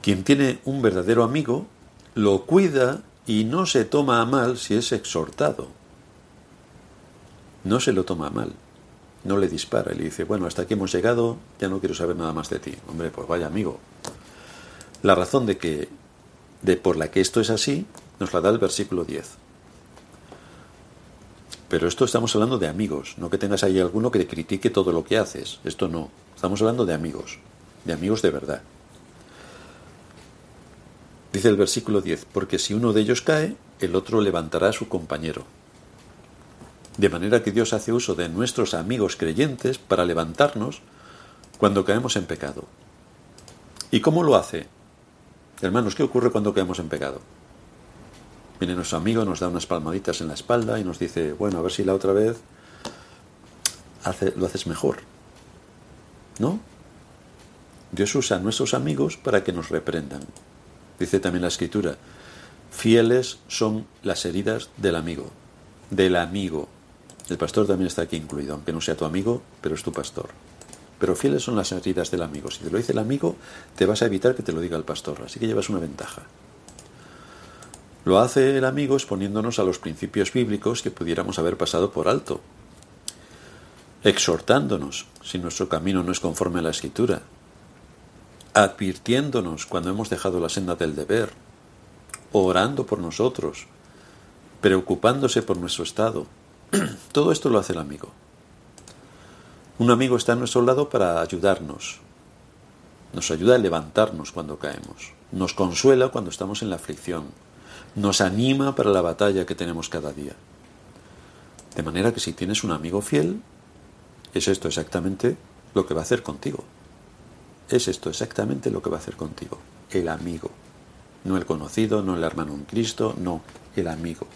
Quien 0.00 0.24
tiene 0.24 0.58
un 0.64 0.80
verdadero 0.80 1.22
amigo 1.22 1.66
lo 2.14 2.44
cuida 2.44 3.02
y 3.26 3.44
no 3.44 3.66
se 3.66 3.84
toma 3.84 4.20
a 4.20 4.26
mal 4.26 4.58
si 4.58 4.74
es 4.74 4.92
exhortado. 4.92 5.68
No 7.64 7.80
se 7.80 7.92
lo 7.92 8.04
toma 8.04 8.26
a 8.26 8.30
mal, 8.30 8.52
no 9.24 9.36
le 9.36 9.48
dispara 9.48 9.92
y 9.92 9.98
le 9.98 10.04
dice, 10.04 10.24
bueno, 10.24 10.46
hasta 10.46 10.62
aquí 10.62 10.74
hemos 10.74 10.92
llegado, 10.92 11.36
ya 11.60 11.68
no 11.68 11.78
quiero 11.78 11.94
saber 11.94 12.16
nada 12.16 12.32
más 12.32 12.50
de 12.50 12.58
ti. 12.58 12.74
Hombre, 12.88 13.10
pues 13.10 13.28
vaya 13.28 13.46
amigo. 13.46 13.78
La 15.02 15.14
razón 15.14 15.46
de 15.46 15.58
que 15.58 15.88
de 16.62 16.76
por 16.76 16.96
la 16.96 17.10
que 17.10 17.20
esto 17.20 17.40
es 17.40 17.50
así 17.50 17.86
nos 18.20 18.32
la 18.32 18.40
da 18.40 18.50
el 18.50 18.58
versículo 18.58 19.04
10. 19.04 19.30
Pero 21.68 21.88
esto 21.88 22.04
estamos 22.04 22.34
hablando 22.34 22.58
de 22.58 22.68
amigos, 22.68 23.14
no 23.16 23.30
que 23.30 23.38
tengas 23.38 23.64
ahí 23.64 23.80
alguno 23.80 24.10
que 24.10 24.18
te 24.18 24.26
critique 24.26 24.70
todo 24.70 24.92
lo 24.92 25.04
que 25.04 25.16
haces. 25.16 25.58
Esto 25.64 25.88
no. 25.88 26.10
Estamos 26.34 26.60
hablando 26.60 26.84
de 26.84 26.94
amigos, 26.94 27.38
de 27.84 27.94
amigos 27.94 28.20
de 28.22 28.30
verdad. 28.30 28.62
Dice 31.32 31.48
el 31.48 31.56
versículo 31.56 32.02
10, 32.02 32.26
porque 32.32 32.58
si 32.58 32.74
uno 32.74 32.92
de 32.92 33.00
ellos 33.00 33.22
cae, 33.22 33.56
el 33.80 33.96
otro 33.96 34.20
levantará 34.20 34.68
a 34.68 34.72
su 34.72 34.88
compañero. 34.88 35.44
De 36.98 37.08
manera 37.08 37.42
que 37.42 37.52
Dios 37.52 37.72
hace 37.72 37.92
uso 37.92 38.14
de 38.14 38.28
nuestros 38.28 38.74
amigos 38.74 39.16
creyentes 39.16 39.78
para 39.78 40.04
levantarnos 40.04 40.82
cuando 41.58 41.86
caemos 41.86 42.16
en 42.16 42.26
pecado. 42.26 42.64
¿Y 43.90 44.00
cómo 44.00 44.22
lo 44.22 44.36
hace? 44.36 44.66
Hermanos, 45.62 45.94
¿qué 45.94 46.02
ocurre 46.02 46.30
cuando 46.30 46.52
caemos 46.52 46.78
en 46.80 46.88
pecado? 46.88 47.20
Viene 48.60 48.74
nuestro 48.74 48.98
amigo, 48.98 49.24
nos 49.24 49.40
da 49.40 49.48
unas 49.48 49.66
palmaditas 49.66 50.20
en 50.20 50.28
la 50.28 50.34
espalda 50.34 50.78
y 50.78 50.84
nos 50.84 50.98
dice, 50.98 51.32
bueno, 51.32 51.58
a 51.58 51.62
ver 51.62 51.72
si 51.72 51.82
la 51.82 51.94
otra 51.94 52.12
vez 52.12 52.36
lo 54.36 54.46
haces 54.46 54.66
mejor. 54.66 54.98
¿No? 56.38 56.60
Dios 57.90 58.14
usa 58.14 58.36
a 58.36 58.40
nuestros 58.40 58.74
amigos 58.74 59.16
para 59.16 59.42
que 59.42 59.52
nos 59.52 59.70
reprendan. 59.70 60.22
Dice 61.02 61.18
también 61.18 61.42
la 61.42 61.48
escritura, 61.48 61.96
fieles 62.70 63.38
son 63.48 63.86
las 64.04 64.24
heridas 64.24 64.70
del 64.76 64.94
amigo, 64.94 65.32
del 65.90 66.14
amigo. 66.14 66.68
El 67.28 67.38
pastor 67.38 67.66
también 67.66 67.88
está 67.88 68.02
aquí 68.02 68.14
incluido, 68.14 68.54
aunque 68.54 68.72
no 68.72 68.80
sea 68.80 68.96
tu 68.96 69.04
amigo, 69.04 69.42
pero 69.60 69.74
es 69.74 69.82
tu 69.82 69.90
pastor. 69.90 70.28
Pero 71.00 71.16
fieles 71.16 71.42
son 71.42 71.56
las 71.56 71.72
heridas 71.72 72.12
del 72.12 72.22
amigo. 72.22 72.52
Si 72.52 72.62
te 72.62 72.70
lo 72.70 72.78
dice 72.78 72.92
el 72.92 73.00
amigo, 73.00 73.34
te 73.74 73.84
vas 73.84 74.00
a 74.02 74.06
evitar 74.06 74.36
que 74.36 74.44
te 74.44 74.52
lo 74.52 74.60
diga 74.60 74.76
el 74.76 74.84
pastor, 74.84 75.22
así 75.26 75.40
que 75.40 75.48
llevas 75.48 75.70
una 75.70 75.80
ventaja. 75.80 76.22
Lo 78.04 78.20
hace 78.20 78.56
el 78.58 78.64
amigo 78.64 78.94
exponiéndonos 78.94 79.58
a 79.58 79.64
los 79.64 79.80
principios 79.80 80.32
bíblicos 80.32 80.82
que 80.82 80.92
pudiéramos 80.92 81.40
haber 81.40 81.56
pasado 81.56 81.90
por 81.90 82.06
alto, 82.06 82.40
exhortándonos 84.04 85.06
si 85.20 85.40
nuestro 85.40 85.68
camino 85.68 86.04
no 86.04 86.12
es 86.12 86.20
conforme 86.20 86.60
a 86.60 86.62
la 86.62 86.70
escritura, 86.70 87.22
advirtiéndonos 88.54 89.66
cuando 89.66 89.90
hemos 89.90 90.10
dejado 90.10 90.40
la 90.40 90.48
senda 90.48 90.74
del 90.74 90.94
deber, 90.94 91.30
orando 92.32 92.86
por 92.86 92.98
nosotros, 92.98 93.66
preocupándose 94.60 95.42
por 95.42 95.56
nuestro 95.56 95.84
estado. 95.84 96.26
Todo 97.12 97.32
esto 97.32 97.48
lo 97.48 97.58
hace 97.58 97.72
el 97.72 97.78
amigo. 97.78 98.10
Un 99.78 99.90
amigo 99.90 100.16
está 100.16 100.32
a 100.32 100.36
nuestro 100.36 100.62
lado 100.62 100.88
para 100.88 101.20
ayudarnos. 101.20 102.00
Nos 103.12 103.30
ayuda 103.30 103.56
a 103.56 103.58
levantarnos 103.58 104.32
cuando 104.32 104.58
caemos. 104.58 105.12
Nos 105.32 105.54
consuela 105.54 106.08
cuando 106.08 106.30
estamos 106.30 106.62
en 106.62 106.70
la 106.70 106.76
aflicción 106.76 107.24
nos 107.94 108.20
anima 108.20 108.74
para 108.74 108.90
la 108.90 109.02
batalla 109.02 109.44
que 109.44 109.54
tenemos 109.54 109.88
cada 109.88 110.12
día. 110.12 110.32
De 111.76 111.82
manera 111.82 112.12
que 112.12 112.20
si 112.20 112.32
tienes 112.32 112.64
un 112.64 112.72
amigo 112.72 113.02
fiel, 113.02 113.42
es 114.34 114.48
esto 114.48 114.68
exactamente 114.68 115.36
lo 115.74 115.86
que 115.86 115.94
va 115.94 116.00
a 116.00 116.04
hacer 116.04 116.22
contigo. 116.22 116.64
Es 117.72 117.88
esto 117.88 118.10
exactamente 118.10 118.70
lo 118.70 118.82
que 118.82 118.90
va 118.90 118.98
a 118.98 119.00
hacer 119.00 119.16
contigo. 119.16 119.56
El 119.90 120.10
amigo. 120.10 120.50
No 121.24 121.38
el 121.38 121.46
conocido, 121.46 122.02
no 122.02 122.14
el 122.14 122.22
hermano 122.22 122.52
en 122.52 122.64
Cristo, 122.64 123.14
no, 123.18 123.40
el 123.74 123.88
amigo. 123.88 124.26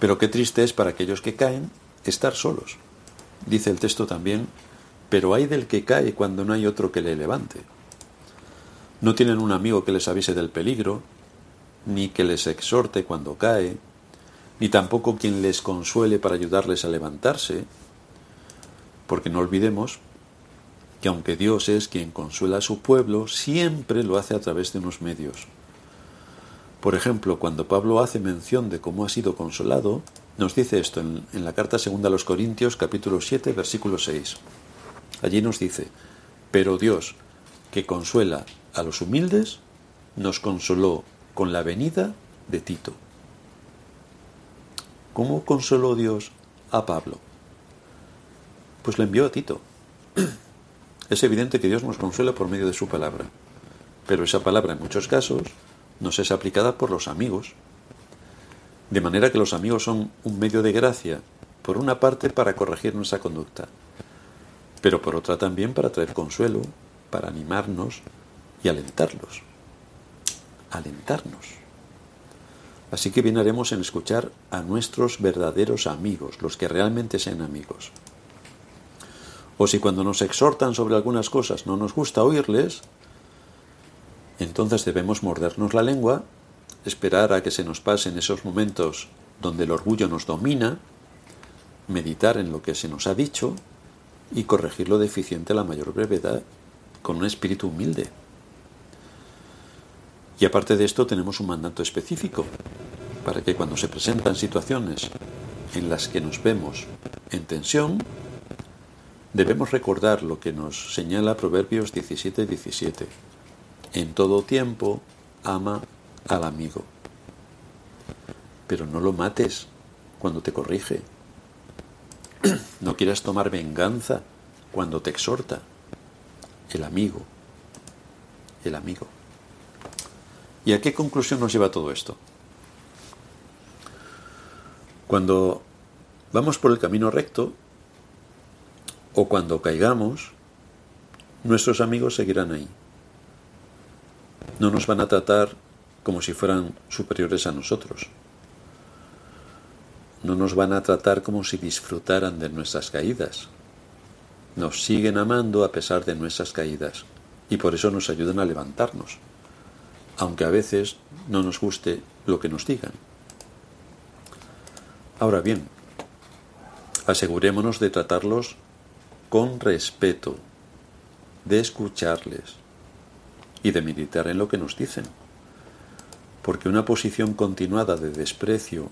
Pero 0.00 0.18
qué 0.18 0.26
triste 0.26 0.64
es 0.64 0.72
para 0.72 0.90
aquellos 0.90 1.22
que 1.22 1.36
caen 1.36 1.70
estar 2.04 2.34
solos. 2.34 2.76
Dice 3.46 3.70
el 3.70 3.78
texto 3.78 4.08
también, 4.08 4.48
pero 5.10 5.32
hay 5.32 5.46
del 5.46 5.68
que 5.68 5.84
cae 5.84 6.12
cuando 6.12 6.44
no 6.44 6.54
hay 6.54 6.66
otro 6.66 6.90
que 6.90 7.02
le 7.02 7.14
levante. 7.14 7.60
No 9.00 9.14
tienen 9.14 9.38
un 9.38 9.52
amigo 9.52 9.84
que 9.84 9.92
les 9.92 10.08
avise 10.08 10.34
del 10.34 10.50
peligro, 10.50 11.02
ni 11.86 12.08
que 12.08 12.24
les 12.24 12.48
exhorte 12.48 13.04
cuando 13.04 13.36
cae, 13.36 13.78
ni 14.58 14.68
tampoco 14.68 15.16
quien 15.16 15.40
les 15.40 15.62
consuele 15.62 16.18
para 16.18 16.34
ayudarles 16.34 16.84
a 16.84 16.88
levantarse, 16.88 17.64
porque 19.06 19.30
no 19.30 19.38
olvidemos 19.38 20.00
que 21.00 21.08
aunque 21.08 21.36
Dios 21.36 21.68
es 21.68 21.88
quien 21.88 22.10
consuela 22.10 22.58
a 22.58 22.62
su 22.62 22.80
pueblo, 22.80 23.26
siempre 23.26 24.02
lo 24.02 24.18
hace 24.18 24.34
a 24.34 24.40
través 24.40 24.72
de 24.72 24.80
unos 24.80 25.00
medios. 25.00 25.46
Por 26.80 26.94
ejemplo, 26.94 27.38
cuando 27.38 27.68
Pablo 27.68 28.00
hace 28.00 28.20
mención 28.20 28.70
de 28.70 28.80
cómo 28.80 29.04
ha 29.04 29.08
sido 29.08 29.36
consolado, 29.36 30.02
nos 30.38 30.54
dice 30.54 30.78
esto 30.78 31.00
en, 31.00 31.26
en, 31.32 31.44
la 31.44 31.52
carta 31.52 31.78
segunda 31.78 32.08
a 32.08 32.10
los 32.10 32.24
Corintios 32.24 32.76
capítulo 32.76 33.20
7 33.20 33.52
versículo 33.52 33.98
6. 33.98 34.36
Allí 35.22 35.42
nos 35.42 35.58
dice, 35.58 35.88
pero 36.50 36.78
Dios, 36.78 37.14
que 37.70 37.84
consuela 37.84 38.46
a 38.74 38.82
los 38.82 39.00
humildes, 39.02 39.58
nos 40.16 40.40
consoló 40.40 41.04
con 41.34 41.52
la 41.52 41.62
venida 41.62 42.14
de 42.48 42.60
Tito. 42.60 42.94
¿Cómo 45.12 45.44
consoló 45.44 45.94
Dios 45.96 46.32
a 46.70 46.86
Pablo? 46.86 47.18
Pues 48.82 48.98
le 48.98 49.04
envió 49.04 49.26
a 49.26 49.32
Tito. 49.32 49.60
Es 51.10 51.22
evidente 51.22 51.60
que 51.60 51.68
Dios 51.68 51.82
nos 51.82 51.98
consuela 51.98 52.34
por 52.34 52.48
medio 52.48 52.66
de 52.66 52.72
su 52.72 52.88
palabra, 52.88 53.26
pero 54.06 54.24
esa 54.24 54.40
palabra 54.40 54.72
en 54.72 54.78
muchos 54.78 55.08
casos 55.08 55.42
nos 55.98 56.18
es 56.18 56.30
aplicada 56.30 56.78
por 56.78 56.90
los 56.90 57.08
amigos. 57.08 57.52
De 58.88 59.00
manera 59.00 59.30
que 59.30 59.38
los 59.38 59.52
amigos 59.52 59.84
son 59.84 60.10
un 60.24 60.38
medio 60.38 60.62
de 60.62 60.72
gracia, 60.72 61.20
por 61.62 61.76
una 61.76 62.00
parte 62.00 62.30
para 62.30 62.56
corregir 62.56 62.94
nuestra 62.94 63.18
conducta, 63.18 63.68
pero 64.80 65.02
por 65.02 65.14
otra 65.14 65.36
también 65.36 65.74
para 65.74 65.90
traer 65.90 66.14
consuelo, 66.14 66.62
para 67.10 67.28
animarnos 67.28 68.00
y 68.64 68.68
alentarlos 68.68 69.42
alentarnos. 70.70 71.58
Así 72.90 73.10
que 73.10 73.22
bien 73.22 73.38
haremos 73.38 73.72
en 73.72 73.80
escuchar 73.80 74.30
a 74.50 74.62
nuestros 74.62 75.20
verdaderos 75.20 75.86
amigos, 75.86 76.40
los 76.42 76.56
que 76.56 76.68
realmente 76.68 77.18
sean 77.18 77.40
amigos. 77.40 77.92
O 79.60 79.66
si 79.66 79.78
cuando 79.78 80.02
nos 80.02 80.22
exhortan 80.22 80.72
sobre 80.72 80.96
algunas 80.96 81.28
cosas 81.28 81.66
no 81.66 81.76
nos 81.76 81.92
gusta 81.92 82.24
oírles, 82.24 82.80
entonces 84.38 84.86
debemos 84.86 85.22
mordernos 85.22 85.74
la 85.74 85.82
lengua 85.82 86.24
esperar 86.86 87.34
a 87.34 87.42
que 87.42 87.50
se 87.50 87.62
nos 87.62 87.78
pasen 87.78 88.16
esos 88.16 88.46
momentos 88.46 89.08
donde 89.42 89.64
el 89.64 89.70
orgullo 89.70 90.08
nos 90.08 90.24
domina, 90.24 90.78
meditar 91.88 92.38
en 92.38 92.52
lo 92.52 92.62
que 92.62 92.74
se 92.74 92.88
nos 92.88 93.06
ha 93.06 93.14
dicho 93.14 93.54
y 94.34 94.44
corregir 94.44 94.88
lo 94.88 94.96
deficiente 94.96 95.52
a 95.52 95.56
la 95.56 95.64
mayor 95.64 95.92
brevedad 95.92 96.42
con 97.02 97.16
un 97.16 97.26
espíritu 97.26 97.68
humilde. 97.68 98.08
Y 100.38 100.46
aparte 100.46 100.78
de 100.78 100.86
esto 100.86 101.06
tenemos 101.06 101.38
un 101.38 101.48
mandato 101.48 101.82
específico 101.82 102.46
para 103.26 103.42
que 103.42 103.54
cuando 103.54 103.76
se 103.76 103.88
presentan 103.88 104.36
situaciones 104.36 105.10
en 105.74 105.90
las 105.90 106.08
que 106.08 106.22
nos 106.22 106.42
vemos 106.42 106.86
en 107.30 107.44
tensión, 107.44 107.98
debemos 109.32 109.70
recordar 109.70 110.22
lo 110.22 110.40
que 110.40 110.52
nos 110.52 110.94
señala 110.94 111.36
Proverbios 111.36 111.92
17 111.92 112.46
17. 112.46 113.06
En 113.92 114.14
todo 114.14 114.42
tiempo 114.42 115.00
ama 115.44 115.82
al 116.28 116.44
amigo. 116.44 116.84
Pero 118.66 118.86
no 118.86 119.00
lo 119.00 119.12
mates 119.12 119.66
cuando 120.18 120.42
te 120.42 120.52
corrige. 120.52 121.02
No 122.80 122.96
quieras 122.96 123.20
tomar 123.20 123.50
venganza 123.50 124.22
cuando 124.72 125.02
te 125.02 125.10
exhorta. 125.10 125.60
El 126.70 126.82
amigo. 126.84 127.20
El 128.64 128.74
amigo. 128.74 129.06
¿Y 130.64 130.72
a 130.72 130.80
qué 130.80 130.94
conclusión 130.94 131.40
nos 131.40 131.52
lleva 131.52 131.70
todo 131.70 131.90
esto? 131.90 132.16
Cuando 135.06 135.62
vamos 136.32 136.58
por 136.58 136.70
el 136.70 136.78
camino 136.78 137.10
recto 137.10 137.52
o 139.20 139.28
cuando 139.28 139.60
caigamos, 139.60 140.32
nuestros 141.44 141.82
amigos 141.82 142.14
seguirán 142.14 142.52
ahí. 142.52 142.66
No 144.58 144.70
nos 144.70 144.86
van 144.86 145.00
a 145.00 145.08
tratar 145.08 145.50
como 146.02 146.22
si 146.22 146.32
fueran 146.32 146.72
superiores 146.88 147.46
a 147.46 147.52
nosotros. 147.52 148.08
No 150.22 150.36
nos 150.36 150.54
van 150.54 150.72
a 150.72 150.82
tratar 150.82 151.20
como 151.20 151.44
si 151.44 151.58
disfrutaran 151.58 152.38
de 152.38 152.48
nuestras 152.48 152.90
caídas. 152.90 153.48
Nos 154.56 154.84
siguen 154.84 155.18
amando 155.18 155.64
a 155.64 155.72
pesar 155.72 156.06
de 156.06 156.14
nuestras 156.14 156.52
caídas 156.52 157.04
y 157.50 157.58
por 157.58 157.74
eso 157.74 157.90
nos 157.90 158.08
ayudan 158.08 158.38
a 158.38 158.46
levantarnos, 158.46 159.18
aunque 160.16 160.44
a 160.44 160.50
veces 160.50 160.96
no 161.28 161.42
nos 161.42 161.60
guste 161.60 162.00
lo 162.24 162.40
que 162.40 162.48
nos 162.48 162.64
digan. 162.64 162.92
Ahora 165.18 165.42
bien, 165.42 165.68
asegurémonos 167.06 167.80
de 167.80 167.90
tratarlos 167.90 168.56
con 169.30 169.58
respeto, 169.58 170.36
de 171.46 171.58
escucharles 171.58 172.56
y 173.62 173.70
de 173.70 173.80
meditar 173.80 174.28
en 174.28 174.36
lo 174.36 174.48
que 174.48 174.58
nos 174.58 174.76
dicen. 174.76 175.04
Porque 176.42 176.68
una 176.68 176.84
posición 176.84 177.32
continuada 177.32 177.96
de 177.96 178.10
desprecio 178.10 178.90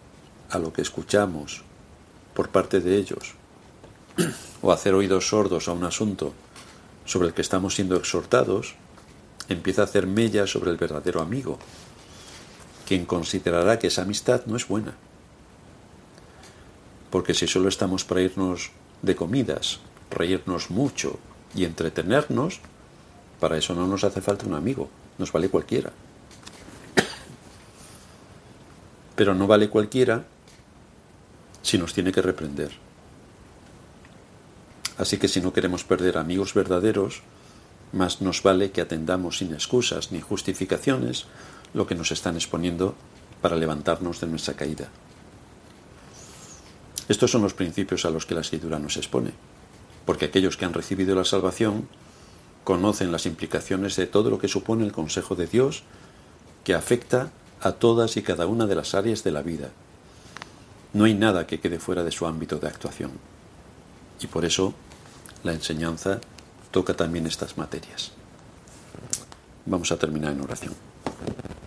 a 0.48 0.58
lo 0.58 0.72
que 0.72 0.80
escuchamos 0.80 1.62
por 2.32 2.48
parte 2.48 2.80
de 2.80 2.96
ellos, 2.96 3.34
o 4.62 4.72
hacer 4.72 4.94
oídos 4.94 5.28
sordos 5.28 5.68
a 5.68 5.72
un 5.72 5.84
asunto 5.84 6.32
sobre 7.04 7.28
el 7.28 7.34
que 7.34 7.42
estamos 7.42 7.74
siendo 7.74 7.96
exhortados, 7.96 8.76
empieza 9.50 9.82
a 9.82 9.84
hacer 9.84 10.06
mella 10.06 10.46
sobre 10.46 10.70
el 10.70 10.78
verdadero 10.78 11.20
amigo, 11.20 11.58
quien 12.86 13.04
considerará 13.04 13.78
que 13.78 13.88
esa 13.88 14.02
amistad 14.02 14.46
no 14.46 14.56
es 14.56 14.66
buena 14.66 14.94
porque 17.10 17.34
si 17.34 17.46
solo 17.46 17.68
estamos 17.68 18.04
para 18.04 18.22
irnos 18.22 18.70
de 19.02 19.16
comidas, 19.16 19.80
reírnos 20.10 20.70
mucho 20.70 21.18
y 21.54 21.64
entretenernos, 21.64 22.60
para 23.40 23.56
eso 23.56 23.74
no 23.74 23.86
nos 23.86 24.04
hace 24.04 24.20
falta 24.20 24.46
un 24.46 24.54
amigo, 24.54 24.88
nos 25.18 25.32
vale 25.32 25.48
cualquiera. 25.48 25.92
Pero 29.14 29.34
no 29.34 29.46
vale 29.46 29.68
cualquiera 29.68 30.24
si 31.62 31.78
nos 31.78 31.92
tiene 31.92 32.12
que 32.12 32.22
reprender. 32.22 32.70
Así 34.96 35.18
que 35.18 35.28
si 35.28 35.40
no 35.40 35.52
queremos 35.52 35.84
perder 35.84 36.18
amigos 36.18 36.54
verdaderos, 36.54 37.22
más 37.92 38.20
nos 38.20 38.42
vale 38.42 38.70
que 38.70 38.80
atendamos 38.80 39.38
sin 39.38 39.52
excusas 39.54 40.12
ni 40.12 40.20
justificaciones 40.20 41.26
lo 41.74 41.86
que 41.86 41.94
nos 41.94 42.10
están 42.12 42.36
exponiendo 42.36 42.94
para 43.40 43.56
levantarnos 43.56 44.20
de 44.20 44.26
nuestra 44.26 44.54
caída. 44.54 44.88
Estos 47.08 47.30
son 47.30 47.42
los 47.42 47.54
principios 47.54 48.04
a 48.04 48.10
los 48.10 48.26
que 48.26 48.34
la 48.34 48.42
escritura 48.42 48.78
nos 48.78 48.96
expone, 48.96 49.32
porque 50.08 50.24
aquellos 50.24 50.56
que 50.56 50.64
han 50.64 50.72
recibido 50.72 51.14
la 51.14 51.26
salvación 51.26 51.86
conocen 52.64 53.12
las 53.12 53.26
implicaciones 53.26 53.94
de 53.96 54.06
todo 54.06 54.30
lo 54.30 54.38
que 54.38 54.48
supone 54.48 54.86
el 54.86 54.90
consejo 54.90 55.34
de 55.34 55.46
Dios, 55.46 55.82
que 56.64 56.72
afecta 56.72 57.30
a 57.60 57.72
todas 57.72 58.16
y 58.16 58.22
cada 58.22 58.46
una 58.46 58.66
de 58.66 58.74
las 58.74 58.94
áreas 58.94 59.22
de 59.22 59.32
la 59.32 59.42
vida. 59.42 59.68
No 60.94 61.04
hay 61.04 61.12
nada 61.12 61.46
que 61.46 61.60
quede 61.60 61.78
fuera 61.78 62.04
de 62.04 62.10
su 62.10 62.26
ámbito 62.26 62.56
de 62.56 62.68
actuación. 62.68 63.10
Y 64.18 64.28
por 64.28 64.46
eso 64.46 64.72
la 65.44 65.52
enseñanza 65.52 66.22
toca 66.70 66.94
también 66.94 67.26
estas 67.26 67.58
materias. 67.58 68.12
Vamos 69.66 69.92
a 69.92 69.98
terminar 69.98 70.32
en 70.32 70.40
oración. 70.40 70.87